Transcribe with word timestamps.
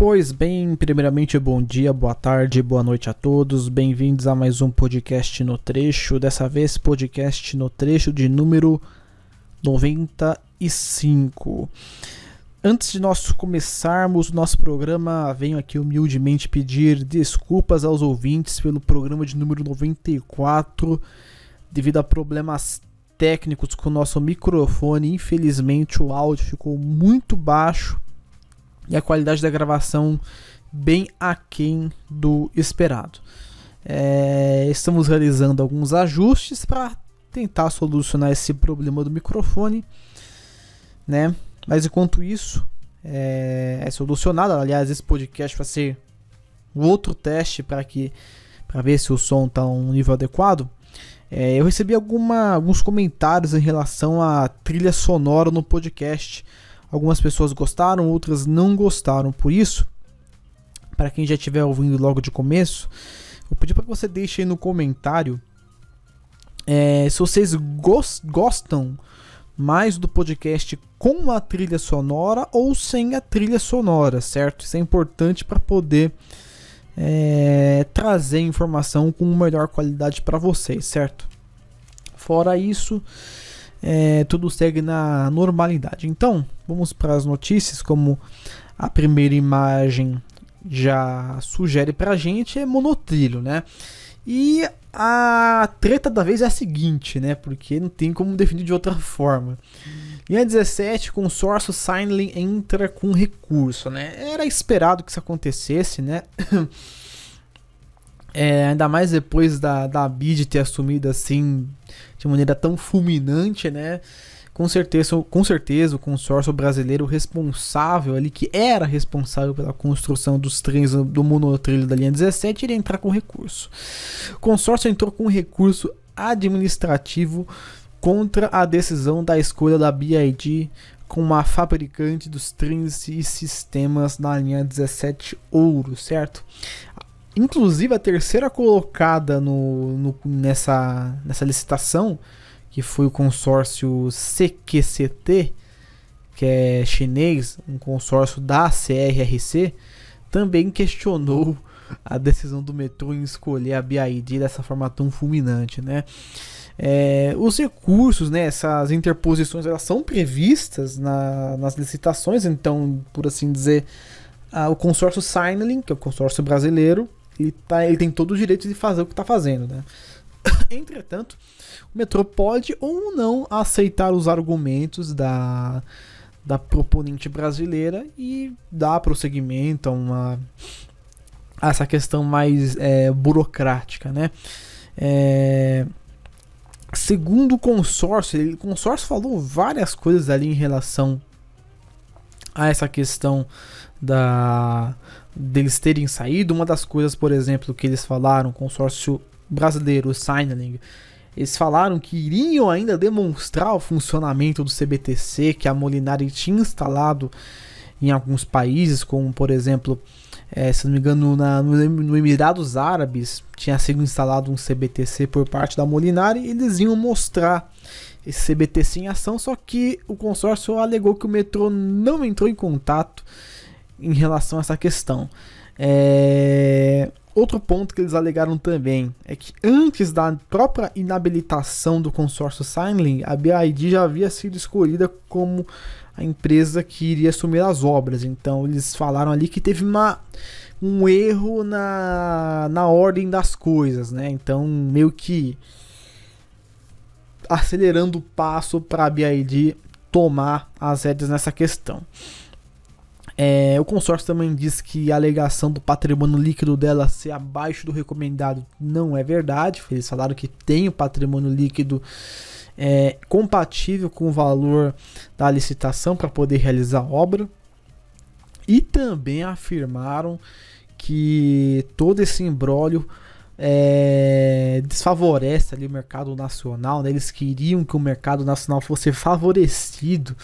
Pois 0.00 0.32
bem, 0.32 0.74
primeiramente 0.76 1.38
bom 1.38 1.62
dia, 1.62 1.92
boa 1.92 2.14
tarde, 2.14 2.62
boa 2.62 2.82
noite 2.82 3.10
a 3.10 3.12
todos. 3.12 3.68
Bem-vindos 3.68 4.26
a 4.26 4.34
mais 4.34 4.62
um 4.62 4.70
podcast 4.70 5.44
no 5.44 5.58
trecho. 5.58 6.18
Dessa 6.18 6.48
vez, 6.48 6.78
podcast 6.78 7.54
no 7.54 7.68
trecho 7.68 8.10
de 8.10 8.26
número 8.26 8.80
95. 9.62 11.68
Antes 12.64 12.92
de 12.92 12.98
nós 12.98 13.30
começarmos 13.30 14.30
o 14.30 14.34
nosso 14.34 14.56
programa, 14.56 15.34
venho 15.34 15.58
aqui 15.58 15.78
humildemente 15.78 16.48
pedir 16.48 17.04
desculpas 17.04 17.84
aos 17.84 18.00
ouvintes 18.00 18.58
pelo 18.58 18.80
programa 18.80 19.26
de 19.26 19.36
número 19.36 19.62
94, 19.62 20.98
devido 21.70 21.98
a 21.98 22.02
problemas 22.02 22.80
técnicos 23.18 23.74
com 23.74 23.90
o 23.90 23.92
nosso 23.92 24.18
microfone. 24.18 25.12
Infelizmente, 25.12 26.02
o 26.02 26.10
áudio 26.10 26.46
ficou 26.46 26.78
muito 26.78 27.36
baixo 27.36 28.00
e 28.90 28.96
a 28.96 29.00
qualidade 29.00 29.40
da 29.40 29.48
gravação 29.48 30.20
bem 30.70 31.08
aquém 31.18 31.90
do 32.10 32.50
esperado. 32.54 33.20
É, 33.84 34.66
estamos 34.70 35.08
realizando 35.08 35.62
alguns 35.62 35.94
ajustes 35.94 36.64
para 36.64 36.94
tentar 37.32 37.70
solucionar 37.70 38.30
esse 38.30 38.52
problema 38.52 39.02
do 39.02 39.10
microfone, 39.10 39.84
né? 41.06 41.34
Mas 41.66 41.86
enquanto 41.86 42.22
isso 42.22 42.66
é, 43.04 43.80
é 43.82 43.90
solucionado, 43.90 44.52
aliás, 44.52 44.90
esse 44.90 45.02
podcast 45.02 45.56
vai 45.56 45.64
ser 45.64 45.96
outro 46.74 47.14
teste 47.14 47.62
para 47.62 47.82
que 47.84 48.12
para 48.66 48.82
ver 48.82 48.98
se 48.98 49.12
o 49.12 49.18
som 49.18 49.46
está 49.46 49.66
um 49.66 49.92
nível 49.92 50.14
adequado. 50.14 50.68
É, 51.30 51.56
eu 51.56 51.64
recebi 51.64 51.94
alguma, 51.94 52.54
alguns 52.54 52.82
comentários 52.82 53.52
em 53.52 53.60
relação 53.60 54.22
à 54.22 54.48
trilha 54.48 54.92
sonora 54.92 55.50
no 55.50 55.62
podcast. 55.62 56.44
Algumas 56.90 57.20
pessoas 57.20 57.52
gostaram, 57.52 58.08
outras 58.08 58.46
não 58.46 58.74
gostaram. 58.74 59.32
Por 59.32 59.52
isso, 59.52 59.86
para 60.96 61.10
quem 61.10 61.26
já 61.26 61.34
estiver 61.34 61.64
ouvindo 61.64 62.00
logo 62.00 62.20
de 62.20 62.30
começo, 62.30 62.88
eu 63.50 63.56
pedi 63.56 63.74
para 63.74 63.82
que 63.82 63.88
você 63.88 64.08
deixe 64.08 64.42
aí 64.42 64.46
no 64.46 64.56
comentário 64.56 65.40
é, 66.66 67.08
se 67.08 67.18
vocês 67.18 67.54
gos 67.54 68.20
gostam 68.24 68.98
mais 69.56 69.98
do 69.98 70.08
podcast 70.08 70.78
com 70.98 71.30
a 71.30 71.40
trilha 71.40 71.78
sonora 71.78 72.46
ou 72.52 72.74
sem 72.74 73.14
a 73.14 73.20
trilha 73.20 73.58
sonora, 73.58 74.20
certo? 74.20 74.64
Isso 74.64 74.76
é 74.76 74.80
importante 74.80 75.44
para 75.44 75.58
poder 75.58 76.12
é, 76.96 77.84
trazer 77.92 78.40
informação 78.40 79.10
com 79.10 79.24
melhor 79.34 79.68
qualidade 79.68 80.22
para 80.22 80.38
vocês, 80.38 80.86
certo? 80.86 81.28
Fora 82.14 82.56
isso, 82.56 83.02
é, 83.82 84.24
tudo 84.24 84.50
segue 84.50 84.82
na 84.82 85.30
normalidade. 85.30 86.08
Então, 86.08 86.44
vamos 86.66 86.92
para 86.92 87.14
as 87.14 87.24
notícias. 87.24 87.82
Como 87.82 88.18
a 88.78 88.88
primeira 88.88 89.34
imagem 89.34 90.20
já 90.68 91.38
sugere 91.40 91.92
para 91.92 92.12
a 92.12 92.16
gente, 92.16 92.58
é 92.58 92.66
monotrilho, 92.66 93.40
né? 93.40 93.62
E 94.26 94.68
a 94.92 95.68
treta 95.80 96.10
da 96.10 96.22
vez 96.22 96.42
é 96.42 96.46
a 96.46 96.50
seguinte, 96.50 97.18
né? 97.18 97.34
Porque 97.34 97.80
não 97.80 97.88
tem 97.88 98.12
como 98.12 98.36
definir 98.36 98.64
de 98.64 98.72
outra 98.72 98.94
forma. 98.94 99.58
Linha 100.28 100.44
17, 100.44 101.12
consórcio 101.12 101.72
Signling 101.72 102.32
entra 102.34 102.88
com 102.88 103.12
recurso, 103.12 103.88
né? 103.88 104.14
Era 104.16 104.44
esperado 104.44 105.02
que 105.02 105.10
isso 105.10 105.18
acontecesse, 105.18 106.02
né? 106.02 106.22
É, 108.32 108.68
ainda 108.68 108.88
mais 108.88 109.10
depois 109.10 109.58
da, 109.58 109.88
da 109.88 110.08
BID 110.08 110.46
ter 110.46 110.60
assumido 110.60 111.08
assim 111.08 111.68
de 112.20 112.28
maneira 112.28 112.54
tão 112.54 112.76
fulminante, 112.76 113.70
né? 113.70 114.00
Com 114.52 114.68
certeza, 114.68 115.16
com 115.30 115.42
certeza 115.42 115.96
o 115.96 115.98
consórcio 115.98 116.52
brasileiro 116.52 117.06
responsável 117.06 118.14
ali, 118.14 118.28
que 118.28 118.50
era 118.52 118.84
responsável 118.84 119.54
pela 119.54 119.72
construção 119.72 120.38
dos 120.38 120.60
trens 120.60 120.92
do 120.92 121.24
monotrilho 121.24 121.86
da 121.86 121.96
linha 121.96 122.12
17, 122.12 122.64
iria 122.64 122.76
entrar 122.76 122.98
com 122.98 123.08
recurso. 123.08 123.70
O 124.34 124.38
consórcio 124.38 124.90
entrou 124.90 125.10
com 125.10 125.28
recurso 125.28 125.90
administrativo 126.14 127.48
contra 128.00 128.50
a 128.52 128.66
decisão 128.66 129.24
da 129.24 129.38
escolha 129.38 129.78
da 129.78 129.90
BID 129.90 130.70
como 131.08 131.34
a 131.34 131.42
fabricante 131.42 132.28
dos 132.28 132.52
trens 132.52 133.08
e 133.08 133.24
sistemas 133.24 134.18
na 134.18 134.38
linha 134.38 134.62
17 134.62 135.36
Ouro, 135.50 135.96
certo? 135.96 136.44
Inclusive 137.40 137.94
a 137.94 137.98
terceira 137.98 138.50
colocada 138.50 139.40
no, 139.40 139.96
no, 139.96 140.20
nessa, 140.24 141.18
nessa 141.24 141.44
licitação, 141.44 142.18
que 142.70 142.82
foi 142.82 143.06
o 143.06 143.10
consórcio 143.10 144.08
CQCT, 144.10 145.54
que 146.36 146.44
é 146.44 146.84
chinês, 146.84 147.58
um 147.66 147.78
consórcio 147.78 148.40
da 148.40 148.70
CRRC, 148.70 149.74
também 150.30 150.70
questionou 150.70 151.56
a 152.04 152.18
decisão 152.18 152.62
do 152.62 152.74
metrô 152.74 153.14
em 153.14 153.22
escolher 153.22 153.74
a 153.74 153.82
BID 153.82 154.38
dessa 154.38 154.62
forma 154.62 154.88
tão 154.90 155.10
fulminante, 155.10 155.82
né? 155.82 156.04
É, 156.78 157.34
os 157.36 157.58
recursos, 157.58 158.30
né, 158.30 158.40
essas 158.40 158.90
interposições, 158.90 159.66
elas 159.66 159.82
são 159.82 160.02
previstas 160.02 160.96
na, 160.96 161.56
nas 161.56 161.74
licitações, 161.76 162.44
então, 162.46 163.04
por 163.12 163.26
assim 163.26 163.52
dizer, 163.52 163.84
a, 164.52 164.68
o 164.68 164.76
consórcio 164.76 165.20
Signaling, 165.20 165.82
que 165.82 165.92
é 165.92 165.94
o 165.94 165.96
consórcio 165.96 166.42
brasileiro, 166.42 167.08
ele, 167.40 167.52
tá, 167.66 167.86
ele 167.86 167.96
tem 167.96 168.10
todo 168.10 168.32
o 168.32 168.36
direito 168.36 168.68
de 168.68 168.74
fazer 168.74 169.02
o 169.02 169.06
que 169.06 169.12
está 169.12 169.24
fazendo, 169.24 169.66
né? 169.66 169.82
Entretanto, 170.70 171.38
o 171.94 171.98
metrô 171.98 172.24
pode 172.24 172.76
ou 172.80 173.14
não 173.16 173.46
aceitar 173.50 174.12
os 174.12 174.28
argumentos 174.28 175.14
da, 175.14 175.82
da 176.44 176.58
proponente 176.58 177.28
brasileira 177.28 178.06
e 178.18 178.52
dar 178.70 179.00
prosseguimento 179.00 179.88
a, 179.88 179.92
uma, 179.92 180.40
a 181.60 181.70
essa 181.70 181.86
questão 181.86 182.22
mais 182.22 182.76
é, 182.76 183.10
burocrática, 183.10 184.12
né? 184.12 184.30
É, 184.96 185.86
segundo 186.92 187.54
o 187.54 187.58
consórcio, 187.58 188.38
ele, 188.38 188.54
o 188.54 188.58
consórcio 188.58 189.06
falou 189.06 189.40
várias 189.40 189.94
coisas 189.94 190.28
ali 190.28 190.48
em 190.48 190.54
relação 190.54 191.20
a 192.54 192.68
essa 192.68 192.86
questão 192.86 193.46
da 194.00 194.94
deles 195.34 195.78
terem 195.78 196.06
saído. 196.06 196.54
Uma 196.54 196.66
das 196.66 196.84
coisas, 196.84 197.14
por 197.14 197.32
exemplo, 197.32 197.74
que 197.74 197.86
eles 197.86 198.04
falaram, 198.04 198.52
consórcio 198.52 199.20
brasileiro, 199.48 200.10
o 200.10 200.14
Signaling, 200.14 200.78
eles 201.36 201.56
falaram 201.56 201.98
que 201.98 202.16
iriam 202.16 202.68
ainda 202.68 202.98
demonstrar 202.98 203.74
o 203.74 203.80
funcionamento 203.80 204.64
do 204.64 204.70
CBTC 204.70 205.54
que 205.54 205.68
a 205.68 205.74
Molinari 205.74 206.30
tinha 206.30 206.60
instalado 206.60 207.30
em 208.02 208.10
alguns 208.10 208.44
países, 208.44 209.04
como 209.04 209.32
por 209.32 209.50
exemplo, 209.50 210.00
é, 210.50 210.72
se 210.72 210.86
não 210.86 210.92
me 210.92 210.98
engano, 210.98 211.36
na, 211.36 211.62
no, 211.62 211.76
no 211.88 212.16
Emirados 212.16 212.76
Árabes 212.76 213.44
tinha 213.56 213.78
sido 213.78 214.02
instalado 214.02 214.50
um 214.50 214.56
CBTC 214.56 215.26
por 215.26 215.48
parte 215.48 215.76
da 215.76 215.84
Molinari 215.84 216.40
e 216.40 216.50
eles 216.50 216.78
iam 216.78 216.96
mostrar 216.96 217.72
esse 218.26 218.52
CBTC 218.52 219.00
em 219.00 219.08
ação, 219.08 219.38
só 219.38 219.54
que 219.54 219.98
o 220.06 220.16
consórcio 220.16 220.78
alegou 220.78 221.14
que 221.14 221.26
o 221.26 221.28
metrô 221.28 221.70
não 221.70 222.24
entrou 222.24 222.48
em 222.48 222.54
contato 222.54 223.24
em 224.00 224.12
relação 224.12 224.58
a 224.58 224.60
essa 224.60 224.76
questão. 224.76 225.28
É... 225.78 227.10
Outro 227.34 227.60
ponto 227.60 227.94
que 227.94 228.00
eles 228.00 228.12
alegaram 228.12 228.58
também 228.58 229.14
é 229.24 229.36
que 229.36 229.52
antes 229.62 230.12
da 230.12 230.36
própria 230.50 230.90
inabilitação 230.96 232.02
do 232.02 232.10
consórcio 232.10 232.64
Signaling, 232.64 233.22
a 233.24 233.36
BID 233.36 233.90
já 233.90 234.02
havia 234.02 234.28
sido 234.28 234.56
escolhida 234.56 235.08
como 235.28 235.64
a 236.16 236.24
empresa 236.24 236.82
que 236.82 237.06
iria 237.06 237.30
assumir 237.30 237.60
as 237.60 237.84
obras. 237.84 238.24
Então 238.24 238.66
eles 238.66 238.96
falaram 238.96 239.30
ali 239.30 239.46
que 239.46 239.60
teve 239.60 239.84
uma, 239.84 240.18
um 240.82 241.08
erro 241.08 241.62
na, 241.62 242.68
na 242.70 242.88
ordem 242.88 243.30
das 243.30 243.54
coisas, 243.54 244.10
né? 244.10 244.28
Então 244.28 244.66
meio 244.66 245.12
que 245.12 245.56
acelerando 247.48 248.18
o 248.18 248.22
passo 248.22 248.80
para 248.80 249.06
a 249.06 249.10
BID 249.10 249.76
tomar 250.10 250.70
as 250.78 251.04
rédeas 251.04 251.30
nessa 251.30 251.52
questão. 251.52 252.02
É, 253.42 253.80
o 253.80 253.86
consórcio 253.86 254.26
também 254.26 254.54
diz 254.54 254.82
que 254.82 255.10
a 255.10 255.16
alegação 255.16 255.72
do 255.72 255.80
patrimônio 255.80 256.36
líquido 256.36 256.76
dela 256.76 257.08
ser 257.08 257.30
abaixo 257.30 257.86
do 257.86 257.90
recomendado 257.90 258.66
não 258.78 259.16
é 259.16 259.24
verdade. 259.24 259.80
Eles 259.90 260.06
falaram 260.06 260.34
que 260.34 260.46
tem 260.46 260.88
o 260.88 260.92
patrimônio 260.92 261.50
líquido 261.50 262.02
é, 262.76 263.16
compatível 263.30 264.10
com 264.10 264.28
o 264.28 264.30
valor 264.30 264.94
da 265.38 265.50
licitação 265.50 266.14
para 266.14 266.28
poder 266.28 266.58
realizar 266.58 266.98
a 266.98 267.10
obra. 267.10 267.48
E 268.68 268.82
também 268.82 269.42
afirmaram 269.42 270.38
que 270.98 271.86
todo 271.96 272.20
esse 272.20 272.42
embrólio 272.42 273.08
é, 273.56 274.82
desfavorece 274.86 275.74
ali 275.74 275.86
o 275.86 275.90
mercado 275.90 276.36
nacional. 276.36 277.02
Né? 277.02 277.08
Eles 277.08 277.30
queriam 277.30 277.84
que 277.84 277.96
o 277.96 278.00
mercado 278.00 278.44
nacional 278.44 278.82
fosse 278.82 279.12
favorecido 279.12 280.36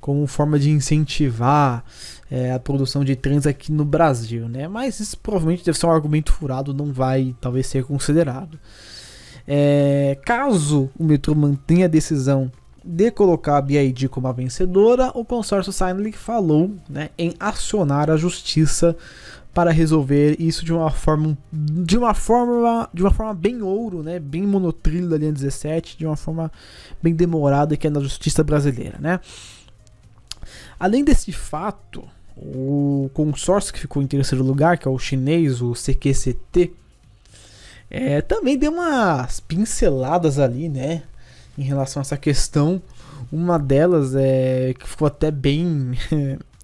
como 0.00 0.26
forma 0.26 0.58
de 0.58 0.70
incentivar 0.70 1.84
é, 2.30 2.52
a 2.52 2.58
produção 2.58 3.04
de 3.04 3.14
trens 3.16 3.46
aqui 3.46 3.70
no 3.70 3.84
Brasil, 3.84 4.48
né? 4.48 4.66
Mas 4.68 5.00
isso 5.00 5.18
provavelmente 5.18 5.64
deve 5.64 5.78
ser 5.78 5.86
um 5.86 5.90
argumento 5.90 6.32
furado, 6.32 6.74
não 6.74 6.92
vai 6.92 7.34
talvez 7.40 7.66
ser 7.66 7.84
considerado. 7.84 8.58
É, 9.46 10.18
caso 10.24 10.90
o 10.98 11.04
metrô 11.04 11.34
mantenha 11.34 11.84
a 11.84 11.88
decisão 11.88 12.50
de 12.84 13.10
colocar 13.10 13.56
a 13.56 13.62
BID 13.62 14.08
como 14.08 14.28
a 14.28 14.32
vencedora, 14.32 15.10
o 15.14 15.24
consórcio 15.24 15.72
Signaling 15.72 16.12
falou 16.12 16.72
né, 16.88 17.10
em 17.16 17.34
acionar 17.40 18.10
a 18.10 18.16
justiça 18.16 18.96
para 19.54 19.70
resolver 19.70 20.36
isso 20.38 20.64
de 20.64 20.72
uma 20.72 20.90
forma 20.90 21.38
de 21.52 21.96
uma 21.96 22.12
forma 22.12 22.88
de 22.92 23.02
uma 23.02 23.10
forma 23.10 23.32
bem 23.32 23.62
ouro, 23.62 24.02
né, 24.02 24.18
bem 24.18 24.42
monotrilho 24.42 25.08
da 25.08 25.16
linha 25.16 25.32
17, 25.32 25.96
de 25.96 26.04
uma 26.04 26.16
forma 26.16 26.50
bem 27.02 27.14
demorada 27.14 27.76
que 27.76 27.86
é 27.86 27.90
na 27.90 28.00
justiça 28.00 28.42
brasileira, 28.42 28.98
né? 29.00 29.20
Além 30.78 31.04
desse 31.04 31.32
fato, 31.32 32.04
o 32.36 33.10
consórcio 33.14 33.72
que 33.72 33.80
ficou 33.80 34.02
em 34.02 34.06
terceiro 34.06 34.44
lugar, 34.44 34.78
que 34.78 34.88
é 34.88 34.90
o 34.90 34.98
chinês, 34.98 35.60
o 35.60 35.72
CQCT, 35.72 36.72
é, 37.90 38.20
também 38.20 38.58
deu 38.58 38.72
umas 38.72 39.40
pinceladas 39.40 40.38
ali, 40.38 40.68
né, 40.68 41.02
em 41.56 41.62
relação 41.62 42.00
a 42.00 42.02
essa 42.02 42.16
questão. 42.16 42.82
Uma 43.30 43.58
delas 43.58 44.14
é 44.14 44.74
que 44.78 44.88
ficou 44.88 45.06
até 45.06 45.30
bem 45.30 45.92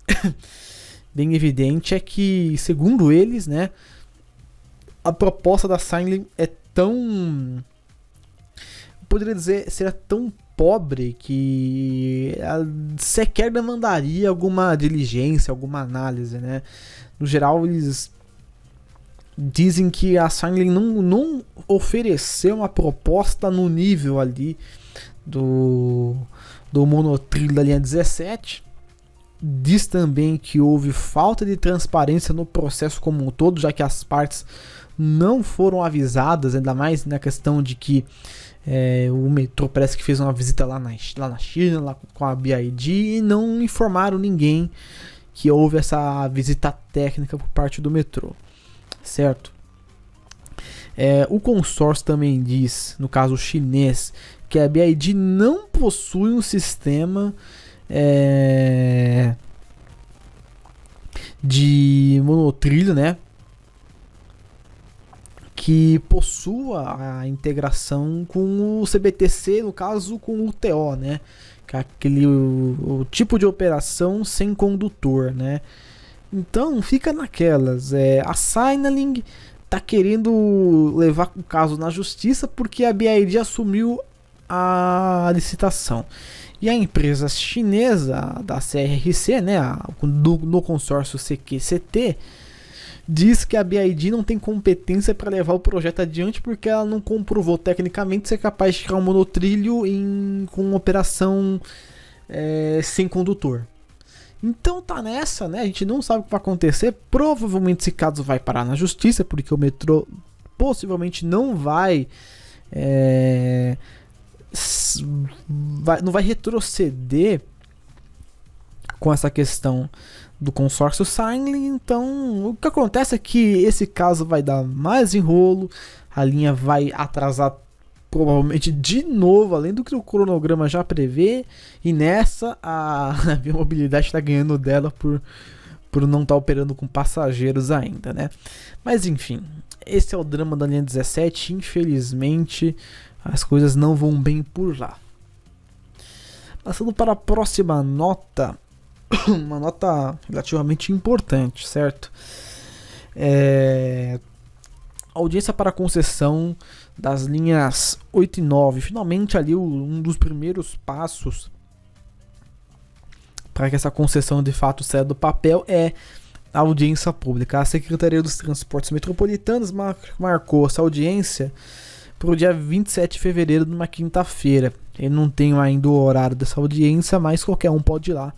bem 1.15 1.35
evidente 1.35 1.95
é 1.95 2.01
que, 2.01 2.57
segundo 2.59 3.11
eles, 3.13 3.47
né, 3.47 3.71
a 5.03 5.13
proposta 5.13 5.67
da 5.67 5.79
Signing 5.79 6.27
é 6.37 6.49
tão 6.75 7.65
poderia 9.09 9.35
dizer 9.35 9.71
ser 9.71 9.93
tão 9.93 10.33
pobre 10.61 11.17
que 11.19 12.37
sequer 12.99 13.51
demandaria 13.51 14.29
alguma 14.29 14.77
diligência, 14.77 15.51
alguma 15.51 15.81
análise, 15.81 16.37
né? 16.37 16.61
No 17.19 17.27
geral, 17.27 17.65
eles 17.65 18.11
dizem 19.39 19.89
que 19.89 20.19
a 20.19 20.29
Signing 20.29 20.69
não, 20.69 21.01
não 21.01 21.43
ofereceu 21.67 22.57
uma 22.57 22.69
proposta 22.69 23.51
no 23.51 23.71
nível 23.71 24.21
ali 24.21 24.55
do, 25.25 26.15
do 26.71 26.85
monotrilho 26.85 27.55
da 27.55 27.63
linha 27.63 27.81
17. 27.81 28.63
Diz 29.41 29.87
também 29.87 30.37
que 30.37 30.61
houve 30.61 30.93
falta 30.93 31.47
de 31.47 31.57
transparência 31.57 32.35
no 32.35 32.45
processo 32.45 33.01
como 33.01 33.27
um 33.27 33.31
todo, 33.31 33.59
já 33.59 33.73
que 33.73 33.83
as 33.83 34.05
partes 34.05 34.45
não 35.01 35.43
foram 35.43 35.83
avisadas, 35.83 36.55
ainda 36.55 36.75
mais 36.75 37.07
na 37.07 37.19
questão 37.19 37.63
de 37.63 37.75
que 37.75 38.05
é, 38.67 39.09
o 39.11 39.31
metrô 39.31 39.67
parece 39.67 39.97
que 39.97 40.05
fez 40.05 40.21
uma 40.21 40.33
visita 40.33 40.67
lá 40.67 40.79
na, 40.79 40.91
lá 41.17 41.29
na 41.31 41.39
China, 41.39 41.81
lá 41.81 41.97
com 42.13 42.25
a 42.27 42.35
BID, 42.35 43.17
e 43.17 43.21
não 43.23 43.63
informaram 43.63 44.19
ninguém 44.19 44.71
que 45.33 45.51
houve 45.51 45.79
essa 45.79 46.29
visita 46.29 46.71
técnica 46.93 47.39
por 47.39 47.49
parte 47.49 47.81
do 47.81 47.91
metrô, 47.91 48.37
certo? 49.03 49.53
É, 50.95 51.27
o 51.31 51.41
consórcio 51.41 52.05
também 52.05 52.43
diz, 52.43 52.95
no 52.99 53.09
caso 53.09 53.39
chinês, 53.39 54.13
que 54.51 54.59
a 54.59 54.69
BID 54.69 55.15
não 55.15 55.67
possui 55.67 56.33
um 56.33 56.43
sistema 56.43 57.35
é, 57.89 59.35
de 61.43 62.21
monotrilho, 62.23 62.93
né? 62.93 63.17
Que 65.63 65.99
possua 66.09 67.19
a 67.21 67.29
integração 67.29 68.25
com 68.27 68.81
o 68.81 68.87
CBTC, 68.87 69.63
no 69.63 69.75
caso 69.75 70.19
com 70.19 70.49
o 70.49 70.53
TO, 70.55 70.97
né? 70.97 71.21
Que 71.67 71.77
é 71.77 71.81
aquele 71.81 72.27
o, 72.27 73.01
o 73.01 73.07
tipo 73.11 73.39
de 73.39 73.45
operação 73.45 74.25
sem 74.25 74.55
condutor, 74.55 75.35
né? 75.35 75.61
Então 76.33 76.81
fica 76.81 77.13
naquelas. 77.13 77.93
É, 77.93 78.23
a 78.25 78.33
Signaling 78.33 79.23
tá 79.69 79.79
querendo 79.79 80.95
levar 80.97 81.31
o 81.37 81.43
caso 81.43 81.77
na 81.77 81.91
justiça 81.91 82.49
porque 82.49 82.87
a 82.87 82.93
BID 82.95 83.37
assumiu 83.37 84.01
a 84.49 85.31
licitação. 85.35 86.07
E 86.61 86.71
a 86.71 86.75
empresa 86.75 87.29
chinesa 87.29 88.41
da 88.45 88.61
CRC, 88.61 89.43
né, 89.43 89.61
do, 90.03 90.39
no 90.39 90.63
consórcio 90.63 91.19
CQCT, 91.19 92.17
diz 93.13 93.45
que 93.45 93.57
a 93.57 93.65
BID 93.65 94.13
não 94.13 94.23
tem 94.23 94.39
competência 94.39 95.13
para 95.13 95.31
levar 95.31 95.53
o 95.53 95.59
projeto 95.59 96.01
adiante 96.01 96.41
porque 96.41 96.69
ela 96.69 96.85
não 96.85 97.01
comprovou 97.01 97.59
tecnicamente 97.59 98.29
ser 98.29 98.39
capaz 98.39 98.77
de 98.77 98.83
tirar 98.83 98.97
um 98.97 99.03
monotrilho 99.03 99.85
em, 99.85 100.47
com 100.53 100.73
operação 100.75 101.61
é, 102.29 102.81
sem 102.85 103.09
condutor. 103.09 103.67
Então 104.41 104.81
tá 104.81 105.03
nessa, 105.03 105.49
né? 105.49 105.63
A 105.63 105.65
gente 105.65 105.85
não 105.85 106.01
sabe 106.01 106.21
o 106.21 106.23
que 106.23 106.31
vai 106.31 106.41
acontecer. 106.41 106.95
Provavelmente 107.11 107.81
esse 107.81 107.91
caso 107.93 108.23
vai 108.23 108.39
parar 108.39 108.65
na 108.65 108.77
justiça, 108.77 109.25
porque 109.25 109.53
o 109.53 109.59
metrô 109.59 110.07
possivelmente 110.57 111.27
não 111.27 111.57
vai. 111.57 112.07
É, 112.71 113.77
vai, 115.49 116.01
não 116.01 116.13
vai 116.13 116.23
retroceder 116.23 117.41
com 119.01 119.13
essa 119.13 119.31
questão 119.31 119.91
do 120.41 120.51
consórcio 120.51 121.05
Signing. 121.05 121.67
Então, 121.67 122.47
o 122.47 122.57
que 122.57 122.69
acontece 122.69 123.15
é 123.15 123.19
que 123.19 123.63
esse 123.65 123.87
caso 123.87 124.25
vai 124.25 124.43
dar 124.43 124.65
mais 124.65 125.15
enrolo, 125.15 125.71
a 126.15 126.25
linha 126.25 126.53
vai 126.53 126.91
atrasar 126.95 127.55
provavelmente 128.11 128.73
de 128.73 129.05
novo, 129.05 129.55
além 129.55 129.73
do 129.73 129.85
que 129.85 129.95
o 129.95 130.03
cronograma 130.03 130.69
já 130.69 130.83
prevê, 130.83 131.45
e 131.85 131.93
nessa 131.93 132.59
a, 132.63 133.11
a 133.39 133.53
mobilidade 133.53 134.07
está 134.07 134.19
ganhando 134.19 134.59
dela 134.59 134.91
por, 134.91 135.23
por 135.93 136.07
não 136.07 136.23
estar 136.23 136.35
tá 136.35 136.39
operando 136.39 136.75
com 136.75 136.89
passageiros 136.89 137.71
ainda, 137.71 138.13
né? 138.13 138.31
Mas 138.85 139.07
enfim, 139.07 139.45
esse 139.87 140.15
é 140.15 140.19
o 140.19 140.25
drama 140.25 140.57
da 140.57 140.67
linha 140.67 140.83
17, 140.83 141.55
infelizmente 141.55 142.77
as 143.25 143.45
coisas 143.45 143.77
não 143.77 143.95
vão 143.95 144.21
bem 144.21 144.43
por 144.43 144.77
lá. 144.79 144.97
Passando 146.65 146.93
para 146.93 147.13
a 147.13 147.17
próxima 147.17 147.83
nota, 147.83 148.59
uma 149.29 149.59
nota 149.59 150.19
relativamente 150.29 150.93
importante, 150.93 151.67
certo? 151.67 152.11
É... 153.15 154.21
Audiência 155.13 155.53
para 155.53 155.73
concessão 155.73 156.57
das 156.97 157.23
linhas 157.23 157.99
8 158.13 158.39
e 158.39 158.43
9. 158.43 158.81
Finalmente 158.81 159.37
ali 159.37 159.55
um 159.55 160.01
dos 160.01 160.17
primeiros 160.17 160.77
passos 160.77 161.51
para 163.53 163.69
que 163.69 163.77
essa 163.77 163.91
concessão 163.91 164.43
de 164.43 164.53
fato 164.53 164.85
saia 164.85 165.05
do 165.05 165.15
papel 165.15 165.65
é 165.67 165.93
a 166.53 166.61
audiência 166.61 167.13
pública. 167.13 167.61
A 167.61 167.65
Secretaria 167.65 168.23
dos 168.23 168.37
Transportes 168.37 168.91
Metropolitanos 168.91 169.73
marcou 170.19 170.67
essa 170.67 170.81
audiência 170.81 171.53
para 172.19 172.31
o 172.31 172.37
dia 172.37 172.53
27 172.53 173.13
de 173.13 173.19
fevereiro, 173.19 173.67
numa 173.67 173.87
quinta-feira. 173.87 174.73
Eu 174.99 175.11
não 175.11 175.29
tenho 175.31 175.59
ainda 175.59 175.89
o 175.89 176.03
horário 176.03 176.37
dessa 176.37 176.61
audiência, 176.61 177.19
mas 177.19 177.43
qualquer 177.45 177.71
um 177.71 177.81
pode 177.81 178.11
ir 178.11 178.15
lá, 178.15 178.33